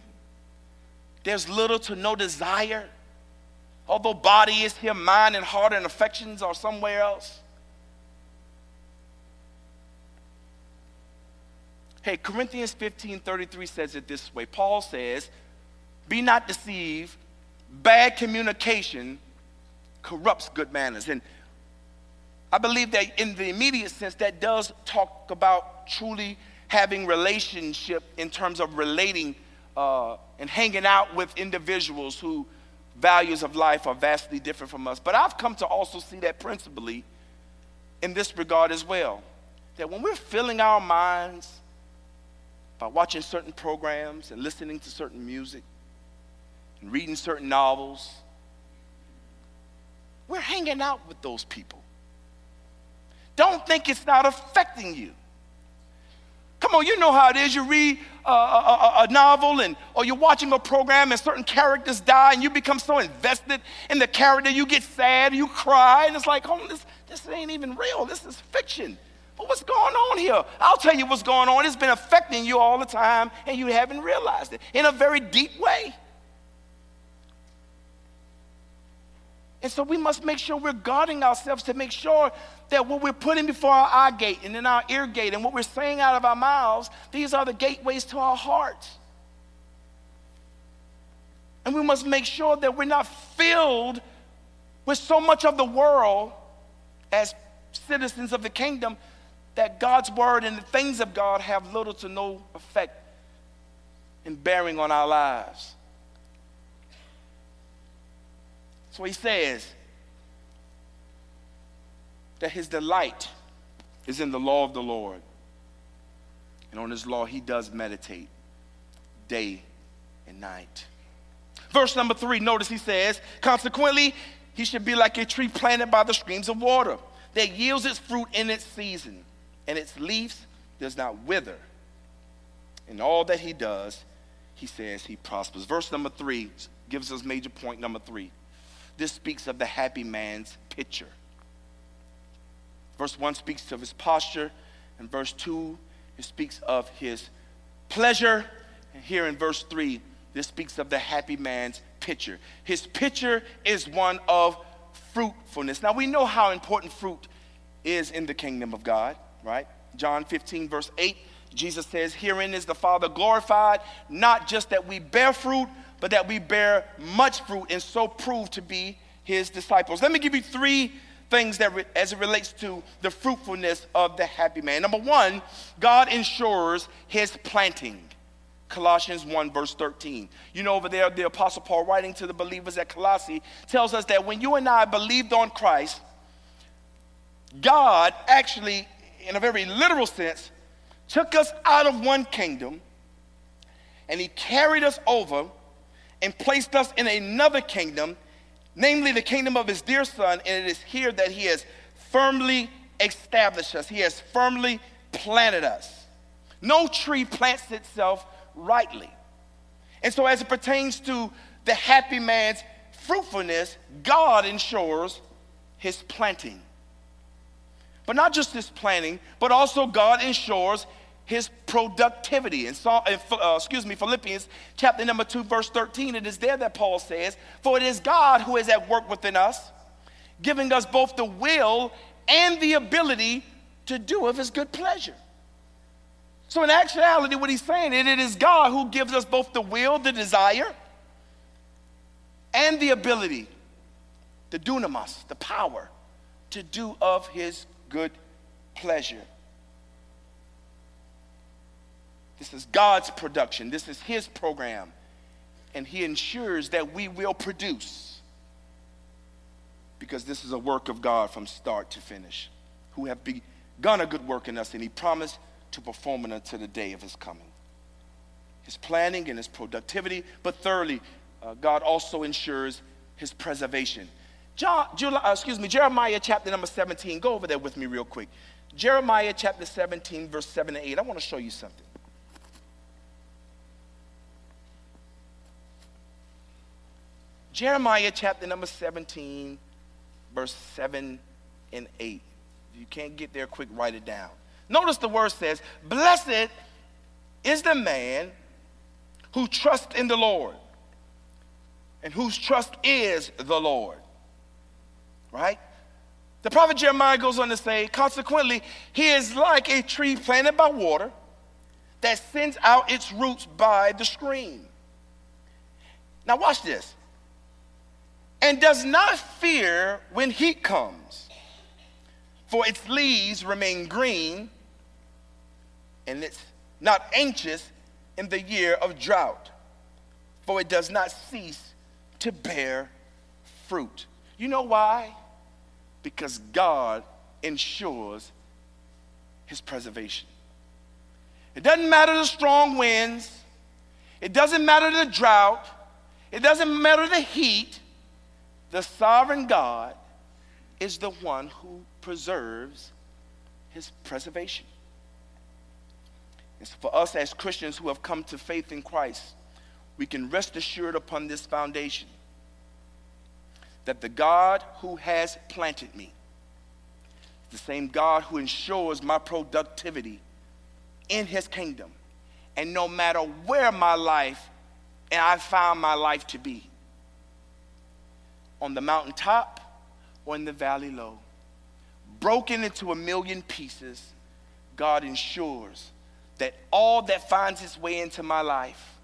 [1.26, 2.88] There's little to no desire.
[3.86, 7.42] Although body is here, mind and heart and affections are somewhere else.
[12.02, 15.30] Hey, Corinthians 15 33 says it this way Paul says,
[16.08, 17.18] Be not deceived,
[17.70, 19.20] bad communication
[20.02, 21.10] corrupts good manners.
[21.10, 21.22] And
[22.52, 28.30] I believe that in the immediate sense, that does talk about truly having relationship in
[28.30, 29.36] terms of relating
[29.78, 32.46] uh, and hanging out with individuals who
[32.98, 35.00] values of life are vastly different from us.
[35.00, 37.04] But I've come to also see that principally
[38.02, 39.24] in this regard as well.
[39.78, 41.60] That when we're filling our minds
[42.80, 45.64] by watching certain programs and listening to certain music
[46.82, 48.10] and reading certain novels.
[50.30, 51.84] We're hanging out with those people.
[53.36, 55.12] Don't think it's not affecting you.
[56.60, 57.56] Come on, you know how it is.
[57.56, 62.02] You read a, a, a, novel and or you're watching a program and certain characters
[62.02, 66.16] die and you become so invested in the character you get sad, you cry, and
[66.16, 68.06] it's like, oh, this, this ain't even real.
[68.06, 68.98] This is fiction.
[69.38, 70.44] But what's going on here?
[70.60, 71.66] I'll tell you what's going on.
[71.66, 75.22] It's been affecting you all the time, and you haven't realized it in a very
[75.22, 75.96] deep way.
[79.70, 82.32] And so we must make sure we're guarding ourselves to make sure
[82.70, 85.54] that what we're putting before our eye gate and in our ear gate and what
[85.54, 88.98] we're saying out of our mouths, these are the gateways to our hearts.
[91.64, 94.02] And we must make sure that we're not filled
[94.88, 96.32] with so much of the world
[97.12, 97.36] as
[97.72, 98.98] citizens of the kingdom
[99.54, 103.00] that God's word and the things of God have little to no effect
[104.26, 105.76] in bearing on our lives.
[109.00, 109.66] So he says
[112.40, 113.30] that his delight
[114.08, 115.22] is in the law of the Lord.
[116.72, 118.28] And on his law, he does meditate
[119.30, 119.62] day
[120.28, 120.86] and night.
[121.72, 124.14] Verse number three, notice he says, consequently,
[124.54, 126.98] he should be like a tree planted by the streams of water
[127.36, 129.24] that yields its fruit in its season
[129.66, 130.46] and its leaves
[130.78, 131.56] does not wither.
[132.90, 134.04] In all that he does,
[134.56, 135.64] he says he prospers.
[135.64, 136.52] Verse number three
[136.90, 138.30] gives us major point number three.
[139.00, 141.08] This speaks of the happy man's picture.
[142.98, 144.52] Verse one speaks of his posture,
[145.00, 145.78] and verse 2,
[146.18, 147.30] it speaks of his
[147.88, 148.44] pleasure.
[148.94, 150.02] And here in verse 3,
[150.34, 152.40] this speaks of the happy man's picture.
[152.66, 154.58] His picture is one of
[155.14, 155.82] fruitfulness.
[155.82, 157.30] Now we know how important fruit
[157.86, 159.66] is in the kingdom of God, right?
[159.96, 161.16] John 15, verse 8,
[161.54, 163.80] Jesus says, Herein is the Father glorified,
[164.10, 165.70] not just that we bear fruit,
[166.00, 170.02] but that we bear much fruit and so prove to be his disciples.
[170.02, 170.94] Let me give you three
[171.30, 174.82] things that re- as it relates to the fruitfulness of the happy man.
[174.82, 175.42] Number one,
[175.80, 178.02] God ensures his planting.
[178.68, 180.30] Colossians 1, verse 13.
[180.54, 184.06] You know, over there, the Apostle Paul, writing to the believers at Colossae, tells us
[184.06, 186.02] that when you and I believed on Christ,
[187.62, 188.88] God actually,
[189.28, 190.52] in a very literal sense,
[191.08, 192.82] took us out of one kingdom
[194.08, 195.46] and he carried us over
[196.22, 198.18] and placed us in another kingdom,
[198.76, 200.42] namely the kingdom of his dear son.
[200.46, 201.66] And it is here that he has
[202.12, 204.80] firmly established us, he has firmly
[205.12, 206.06] planted us.
[206.62, 209.10] No tree plants itself rightly.
[210.04, 211.32] And so, as it pertains to
[211.66, 212.64] the happy man's
[213.06, 215.22] fruitfulness, God ensures
[215.78, 216.62] his planting.
[218.06, 220.86] But not just his planting, but also God ensures
[221.30, 222.66] his productivity.
[222.66, 226.74] In, Psalm, uh, excuse me, Philippians chapter number 2, verse 13, it is there that
[226.74, 229.72] Paul says, For it is God who is at work within us,
[230.42, 231.94] giving us both the will
[232.28, 233.46] and the ability
[233.86, 235.14] to do of his good pleasure.
[236.48, 239.62] So, in actuality, what he's saying is it is God who gives us both the
[239.62, 240.74] will, the desire,
[242.56, 243.48] and the ability,
[244.50, 245.92] the dunamis, the power
[246.50, 248.12] to do of his good
[248.74, 249.22] pleasure.
[252.40, 254.92] This is God's production, this is his program,
[255.76, 258.22] and he ensures that we will produce
[260.00, 262.50] because this is a work of God from start to finish,
[262.94, 265.38] who have begun a good work in us, and he promised
[265.72, 267.44] to perform it until the day of his coming.
[268.64, 271.02] His planning and his productivity, but thirdly,
[271.44, 272.82] uh, God also ensures
[273.18, 274.08] his preservation.
[274.56, 277.20] John, July, uh, excuse me, Jeremiah chapter number 17.
[277.20, 278.30] Go over there with me real quick.
[278.76, 281.00] Jeremiah chapter 17, verse 7 and 8.
[281.00, 281.86] I want to show you something.
[287.60, 289.60] Jeremiah chapter number 17,
[290.34, 291.20] verse 7
[291.74, 292.22] and 8.
[292.74, 294.30] If you can't get there quick, write it down.
[294.70, 296.50] Notice the word says, Blessed
[297.44, 298.32] is the man
[299.34, 300.56] who trusts in the Lord
[302.02, 303.98] and whose trust is the Lord.
[305.34, 305.60] Right?
[306.44, 310.70] The prophet Jeremiah goes on to say, consequently, he is like a tree planted by
[310.70, 311.12] water
[312.00, 314.66] that sends out its roots by the stream.
[316.26, 316.96] Now, watch this.
[318.42, 321.30] And does not fear when heat comes,
[322.48, 324.50] for its leaves remain green
[326.10, 326.44] and it's
[326.82, 327.70] not anxious
[328.18, 329.52] in the year of drought,
[330.42, 331.74] for it does not cease
[332.18, 332.90] to bear
[333.68, 334.08] fruit.
[334.38, 335.16] You know why?
[336.02, 337.04] Because God
[337.44, 338.32] ensures
[339.46, 340.28] his preservation.
[341.56, 343.30] It doesn't matter the strong winds,
[344.22, 345.68] it doesn't matter the drought,
[346.32, 347.79] it doesn't matter the heat.
[348.72, 349.96] The sovereign God
[350.80, 352.92] is the one who preserves
[353.70, 354.66] his preservation.
[356.62, 359.34] It's for us as Christians who have come to faith in Christ,
[359.98, 362.08] we can rest assured upon this foundation
[363.86, 366.14] that the God who has planted me,
[367.50, 370.20] the same God who ensures my productivity
[371.08, 371.92] in his kingdom,
[372.56, 374.50] and no matter where my life
[375.12, 376.69] and I found my life to be,
[378.62, 379.60] on the mountaintop
[380.26, 381.20] or in the valley low,
[382.20, 384.12] broken into a million pieces,
[384.76, 385.92] God ensures
[386.38, 388.96] that all that finds its way into my life,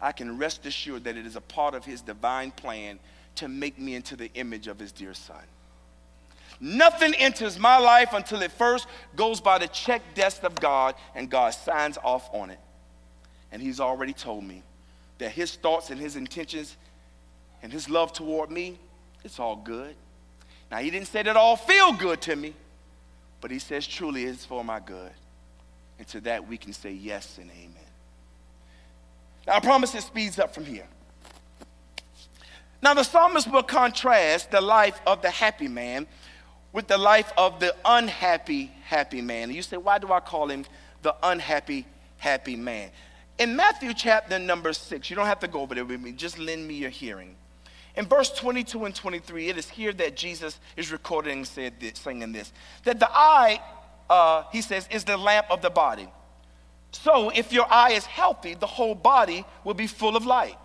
[0.00, 2.98] I can rest assured that it is a part of His divine plan
[3.36, 5.36] to make me into the image of His dear Son.
[6.60, 8.86] Nothing enters my life until it first
[9.16, 12.60] goes by the check desk of God and God signs off on it.
[13.50, 14.62] And He's already told me
[15.18, 16.76] that His thoughts and His intentions
[17.62, 18.78] and His love toward me,
[19.24, 19.96] it's all good.
[20.70, 22.54] Now, He didn't say that all feel good to me,
[23.40, 25.10] but He says truly it's for my good.
[25.98, 27.76] And to that we can say yes and amen.
[29.46, 30.86] Now I promise it speeds up from here.
[32.82, 36.06] Now the psalmist will contrast the life of the happy man
[36.72, 39.44] with the life of the unhappy happy man.
[39.44, 40.66] And you say, why do I call him
[41.02, 41.86] the unhappy
[42.18, 42.90] happy man?
[43.38, 46.38] In Matthew chapter number six, you don't have to go over there with me, just
[46.38, 47.36] lend me your hearing.
[47.96, 52.52] In verse 22 and 23, it is here that Jesus is recording and this, this
[52.84, 53.60] that the eye
[54.08, 56.08] uh, he says, is the lamp of the body.
[56.92, 60.56] So if your eye is healthy, the whole body will be full of light.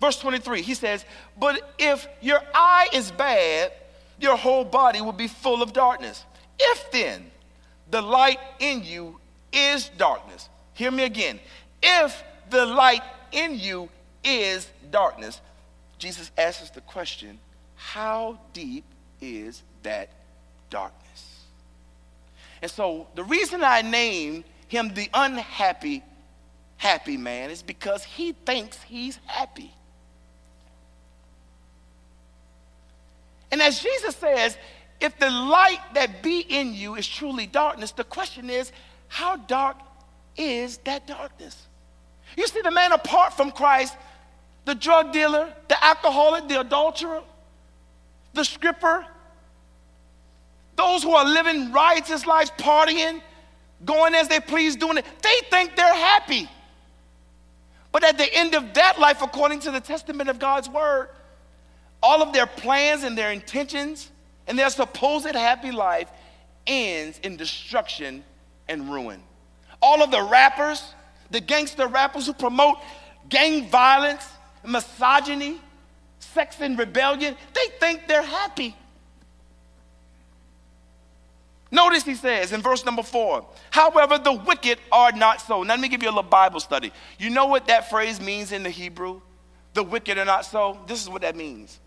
[0.00, 1.04] Verse 23, he says,
[1.38, 3.72] But if your eye is bad,
[4.18, 6.24] your whole body will be full of darkness.
[6.58, 7.30] If then
[7.90, 9.18] the light in you
[9.52, 11.40] is darkness, hear me again.
[11.82, 13.02] If the light
[13.32, 13.88] in you
[14.22, 15.40] is darkness,
[16.00, 17.38] Jesus asks the question,
[17.76, 18.84] How deep
[19.20, 20.08] is that
[20.70, 21.44] darkness?
[22.62, 26.02] And so the reason I name him the unhappy
[26.76, 29.70] happy man is because he thinks he's happy.
[33.52, 34.56] And as Jesus says,
[35.00, 38.72] if the light that be in you is truly darkness, the question is,
[39.08, 39.76] how dark
[40.36, 41.66] is that darkness?
[42.36, 43.96] You see, the man apart from Christ,
[44.64, 47.22] the drug dealer, the alcoholic, the adulterer,
[48.34, 49.06] the stripper,
[50.76, 53.20] those who are living riotous lives, partying,
[53.84, 56.48] going as they please, doing it, they think they're happy.
[57.92, 61.08] But at the end of that life, according to the testament of God's word,
[62.02, 64.10] all of their plans and their intentions
[64.46, 66.08] and their supposed happy life
[66.66, 68.24] ends in destruction
[68.68, 69.22] and ruin.
[69.82, 70.94] All of the rappers,
[71.30, 72.78] the gangster rappers who promote
[73.28, 74.26] gang violence,
[74.64, 75.60] misogyny,
[76.18, 78.76] sex and rebellion, they think they're happy.
[81.72, 85.62] Notice he says in verse number four, however, the wicked are not so.
[85.62, 86.92] Now, let me give you a little Bible study.
[87.18, 89.20] You know what that phrase means in the Hebrew?
[89.74, 90.80] The wicked are not so.
[90.86, 91.78] This is what that means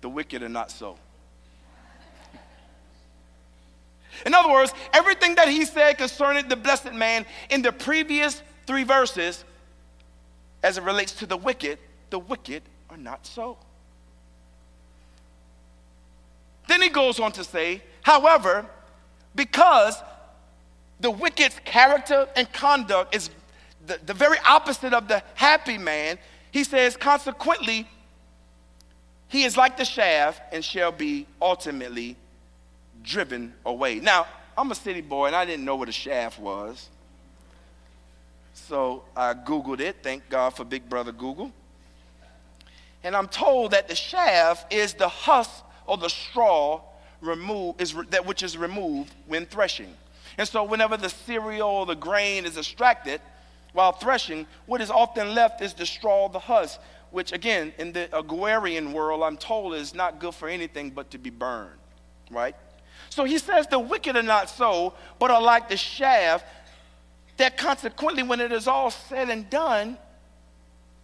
[0.00, 0.98] the wicked are not so.
[4.26, 8.84] In other words, everything that he said concerning the blessed man in the previous three
[8.84, 9.44] verses,
[10.62, 11.78] as it relates to the wicked,
[12.12, 13.56] the wicked are not so.
[16.68, 18.66] Then he goes on to say, however,
[19.34, 20.00] because
[21.00, 23.30] the wicked's character and conduct is
[23.86, 26.18] the, the very opposite of the happy man,
[26.50, 27.88] he says, consequently,
[29.28, 32.16] he is like the chaff and shall be ultimately
[33.02, 34.00] driven away.
[34.00, 36.90] Now, I'm a city boy and I didn't know what a chaff was.
[38.52, 39.96] So I Googled it.
[40.02, 41.52] Thank God for Big Brother Google.
[43.04, 46.82] And I'm told that the chaff is the husk or the straw
[47.20, 49.94] remove is that which is removed when threshing.
[50.38, 53.20] And so whenever the cereal or the grain is extracted
[53.72, 56.80] while threshing, what is often left is the straw, the husk,
[57.10, 61.18] which again in the agrarian world I'm told is not good for anything but to
[61.18, 61.78] be burned,
[62.30, 62.56] right?
[63.10, 66.42] So he says the wicked are not so, but are like the chaff
[67.36, 69.98] that consequently when it is all said and done,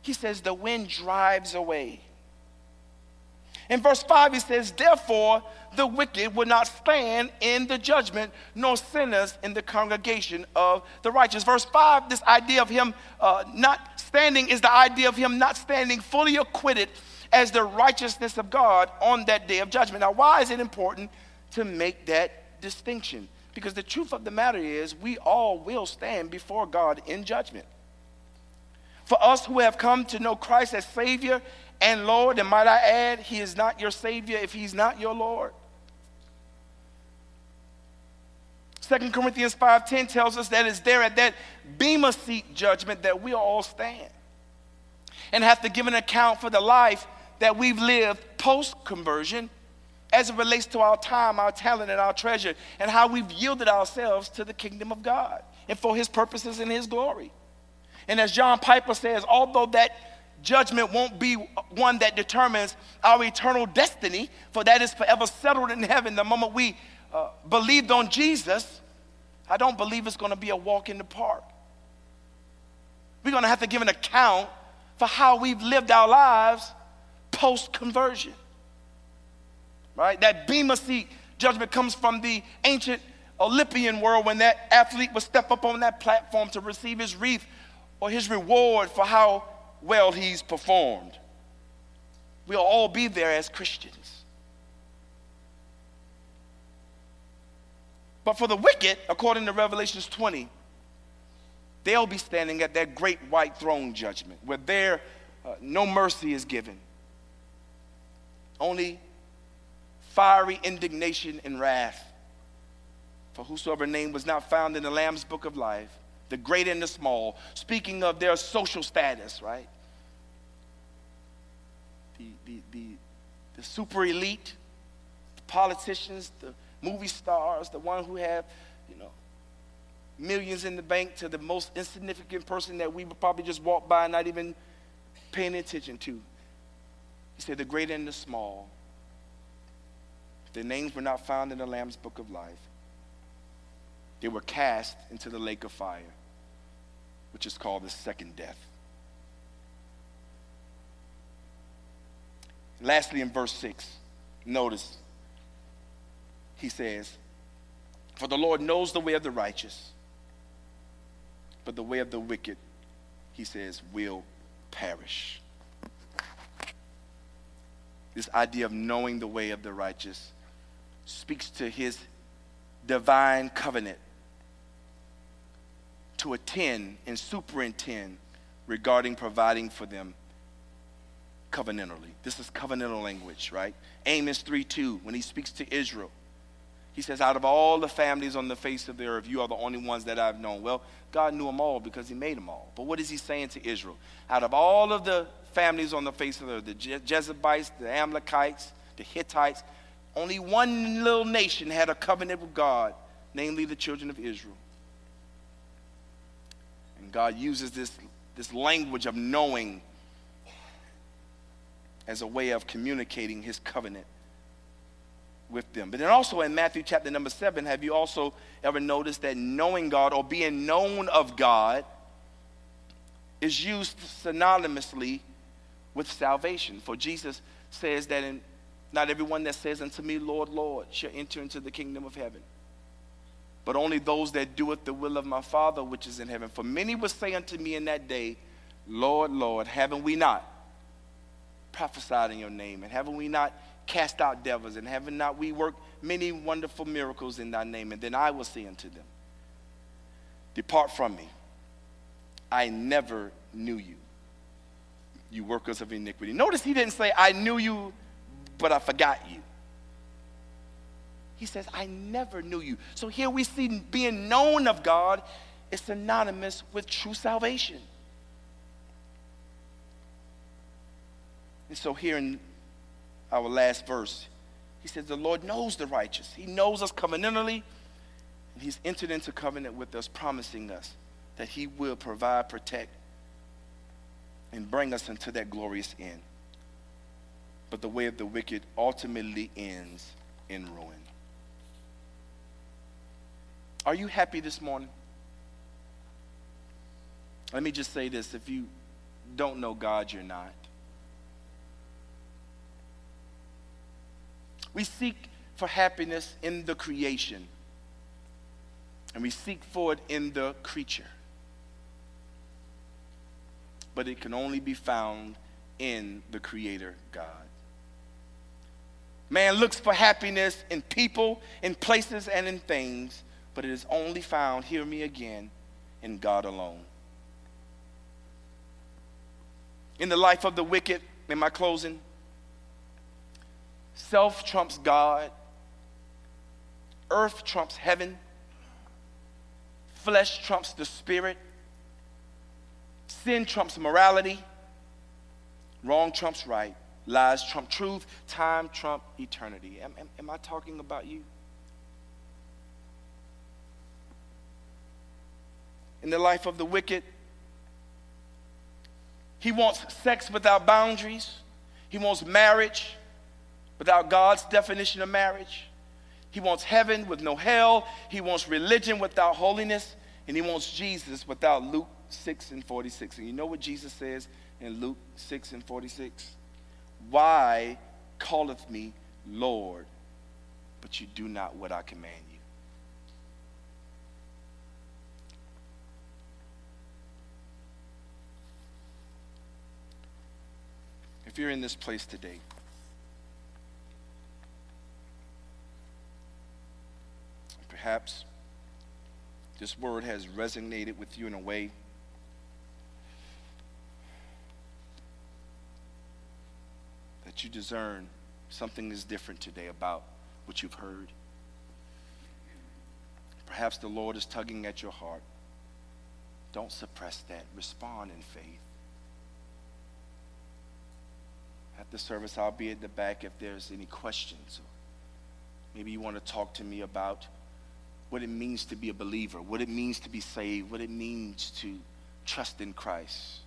[0.03, 2.01] he says the wind drives away.
[3.68, 5.42] In verse 5, he says, Therefore,
[5.76, 11.12] the wicked will not stand in the judgment, nor sinners in the congregation of the
[11.12, 11.44] righteous.
[11.44, 15.57] Verse 5, this idea of him uh, not standing is the idea of him not
[15.57, 16.88] standing fully acquitted
[17.30, 20.01] as the righteousness of God on that day of judgment.
[20.01, 21.11] Now, why is it important
[21.51, 23.28] to make that distinction?
[23.55, 27.66] Because the truth of the matter is, we all will stand before God in judgment.
[29.09, 31.41] For us who have come to know Christ as Savior
[31.81, 35.15] and Lord, and might I add, He is not your Savior if He's not your
[35.15, 35.53] Lord.
[38.83, 41.33] 2 Corinthians 5:10 tells us that it's there at that
[41.79, 44.11] bema seat judgment that we all stand
[45.33, 47.07] and have to give an account for the life
[47.39, 49.49] that we've lived post conversion
[50.13, 53.69] as it relates to our time, our talent, and our treasure, and how we've yielded
[53.69, 57.33] ourselves to the kingdom of God and for His purposes and His glory.
[58.09, 59.95] And as John Piper says, although that
[60.43, 61.35] judgment won't be
[61.71, 66.55] one that determines our eternal destiny, for that is forever settled in heaven the moment
[66.55, 66.77] we
[67.13, 68.81] uh, believed on Jesus.
[69.49, 71.43] I don't believe it's going to be a walk in the park.
[73.25, 74.49] We're going to have to give an account
[74.97, 76.71] for how we've lived our lives
[77.31, 78.33] post conversion.
[79.97, 80.21] Right?
[80.21, 83.03] That Bema seat judgment comes from the ancient
[83.41, 87.47] Olympian world when that athlete would step up on that platform to receive his wreath
[88.01, 89.44] or his reward for how
[89.82, 91.12] well he's performed.
[92.46, 94.24] We'll all be there as Christians.
[98.24, 100.49] But for the wicked, according to Revelations 20,
[101.84, 105.01] they'll be standing at that great white throne judgment where there
[105.44, 106.78] uh, no mercy is given.
[108.61, 108.99] Only
[110.11, 112.12] fiery indignation and wrath.
[113.34, 115.90] For whosoever name was not found in the Lamb's book of life
[116.29, 119.68] the great and the small, speaking of their social status, right?
[122.18, 122.87] The, the, the,
[123.57, 124.55] the super elite,
[125.37, 126.53] the politicians, the
[126.83, 128.45] movie stars, the one who have,
[128.91, 129.11] you know,
[130.18, 133.89] millions in the bank to the most insignificant person that we would probably just walk
[133.89, 134.55] by and not even
[135.33, 136.20] paying attention to.
[137.37, 138.68] He said, The great and the small,
[140.53, 142.59] their names were not found in the Lamb's book of life.
[144.20, 146.03] They were cast into the lake of fire,
[147.33, 148.59] which is called the second death.
[152.81, 153.89] Lastly, in verse 6,
[154.45, 154.99] notice
[156.57, 157.16] he says,
[158.14, 159.91] For the Lord knows the way of the righteous,
[161.64, 162.57] but the way of the wicked,
[163.33, 164.24] he says, will
[164.70, 165.41] perish.
[168.14, 170.33] This idea of knowing the way of the righteous
[171.05, 171.99] speaks to his
[172.87, 173.99] divine covenant
[176.19, 178.19] to attend and superintend
[178.66, 180.14] regarding providing for them
[181.51, 182.12] covenantally.
[182.23, 183.75] This is covenantal language, right?
[184.07, 186.11] Amos 3 2, when he speaks to Israel,
[186.93, 189.49] he says, Out of all the families on the face of the earth, you are
[189.49, 190.62] the only ones that I've known.
[190.62, 192.71] Well, God knew them all because he made them all.
[192.75, 193.97] But what is he saying to Israel?
[194.29, 197.71] Out of all of the families on the face of the earth, the Je- Jezebites,
[197.81, 199.62] the Amalekites, the Hittites,
[200.16, 202.95] only one little nation had a covenant with God,
[203.33, 204.57] namely the children of Israel.
[207.13, 207.93] God uses this,
[208.37, 209.81] this language of knowing
[212.07, 214.07] as a way of communicating his covenant
[215.51, 215.91] with them.
[215.91, 218.33] But then also in Matthew chapter number seven, have you also
[218.63, 221.85] ever noticed that knowing God or being known of God
[223.41, 225.21] is used synonymously
[225.95, 226.81] with salvation?
[226.81, 227.41] For Jesus
[227.71, 228.41] says that in,
[228.93, 232.41] not everyone that says unto me, Lord, Lord, shall enter into the kingdom of heaven.
[233.69, 236.49] But only those that doeth the will of my Father which is in heaven.
[236.49, 238.39] For many will say unto me in that day,
[238.87, 240.43] Lord, Lord, haven't we not
[241.71, 242.83] prophesied in your name?
[242.83, 243.53] And haven't we not
[243.87, 244.77] cast out devils?
[244.77, 247.93] And haven't not we worked many wonderful miracles in thy name?
[247.93, 249.05] And then I will say unto them,
[250.55, 251.29] Depart from me.
[252.51, 253.97] I never knew you,
[255.31, 256.33] you workers of iniquity.
[256.33, 257.93] Notice he didn't say, I knew you,
[258.57, 259.43] but I forgot you.
[261.39, 262.76] He says, I never knew you.
[262.95, 265.22] So here we see being known of God
[265.70, 267.78] is synonymous with true salvation.
[271.68, 272.41] And so here in
[273.30, 274.26] our last verse,
[274.82, 276.32] he says, The Lord knows the righteous.
[276.34, 277.62] He knows us covenantally,
[278.55, 280.95] and He's entered into covenant with us, promising us
[281.36, 282.91] that He will provide, protect,
[284.53, 286.20] and bring us into that glorious end.
[287.70, 290.11] But the way of the wicked ultimately ends
[290.49, 290.97] in ruin.
[293.89, 294.91] Are you happy this morning?
[297.55, 298.66] Let me just say this if you
[299.34, 300.53] don't know God, you're not.
[304.74, 307.49] We seek for happiness in the creation,
[309.14, 311.09] and we seek for it in the creature.
[313.95, 315.36] But it can only be found
[315.78, 317.24] in the Creator God.
[319.30, 323.22] Man looks for happiness in people, in places, and in things,
[323.59, 325.51] but it is only found, hear me again,
[326.01, 326.79] in God alone.
[329.99, 331.99] In the life of the wicked, in my closing,
[333.95, 335.33] Self trumps God.
[337.11, 338.17] Earth trumps heaven.
[339.89, 341.37] Flesh trumps the spirit.
[343.09, 344.39] Sin trumps morality.
[345.83, 346.77] Wrong trumps right.
[347.07, 348.07] Lies trump truth.
[348.29, 349.81] Time trump eternity.
[349.83, 351.25] Am, am, am I talking about you?
[356.03, 357.03] In the life of the wicked,
[359.38, 361.38] he wants sex without boundaries.
[361.88, 362.96] He wants marriage
[363.78, 365.68] without God's definition of marriage.
[366.30, 367.86] He wants heaven with no hell.
[368.11, 369.96] He wants religion without holiness.
[370.26, 373.18] And he wants Jesus without Luke 6 and 46.
[373.18, 374.28] And you know what Jesus says
[374.61, 376.32] in Luke 6 and 46?
[377.11, 377.78] Why
[378.18, 378.92] calleth me
[379.30, 379.86] Lord,
[380.80, 382.28] but you do not what I command you?
[391.39, 392.41] If you're in this place today,
[397.68, 398.24] Perhaps
[399.61, 401.70] this word has resonated with you in a way
[407.24, 408.09] that you discern
[408.51, 410.03] something is different today about
[410.47, 411.07] what you've heard.
[413.47, 415.22] Perhaps the Lord is tugging at your heart.
[416.53, 417.45] Don't suppress that.
[417.55, 418.59] Respond in faith.
[421.79, 424.61] At the service, I'll be at the back if there's any questions.
[425.74, 427.26] Maybe you want to talk to me about
[428.11, 430.91] what it means to be a believer, what it means to be saved, what it
[430.91, 431.79] means to
[432.24, 433.41] trust in Christ.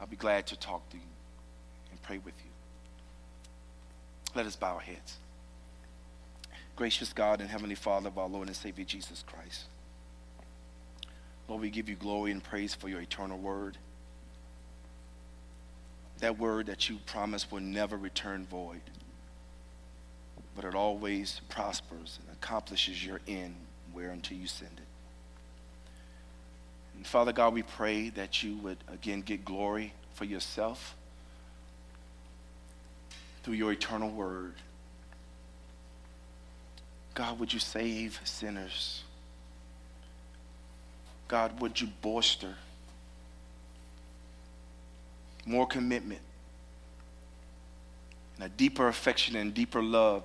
[0.00, 1.02] I'll be glad to talk to you
[1.90, 2.50] and pray with you.
[4.34, 5.16] Let us bow our heads.
[6.74, 9.64] Gracious God and Heavenly Father of our Lord and Savior Jesus Christ.
[11.48, 13.78] Lord, we give you glory and praise for your eternal word.
[16.20, 18.80] That word that you promised will never return void,
[20.54, 23.54] but it always prospers and accomplishes your end
[23.92, 24.86] whereunto you send it.
[26.96, 30.96] And Father God, we pray that you would again get glory for yourself
[33.42, 34.54] through your eternal word.
[37.14, 39.02] God, would you save sinners?
[41.28, 42.54] God, would you bolster
[45.46, 46.20] more commitment
[48.36, 50.24] and a deeper affection and deeper love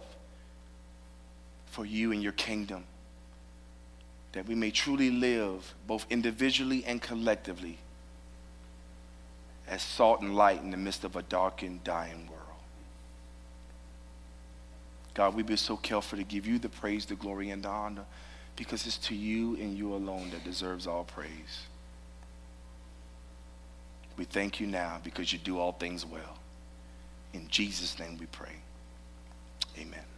[1.68, 2.84] for you and your kingdom?
[4.34, 7.78] That we may truly live both individually and collectively
[9.68, 12.42] as salt and light in the midst of a dark and dying world.
[15.14, 18.06] God, we be so careful to give you the praise, the glory, and the honor
[18.56, 21.66] because it's to you and you alone that deserves all praise.
[24.22, 26.38] We thank you now because you do all things well.
[27.34, 28.54] In Jesus' name we pray.
[29.80, 30.11] Amen.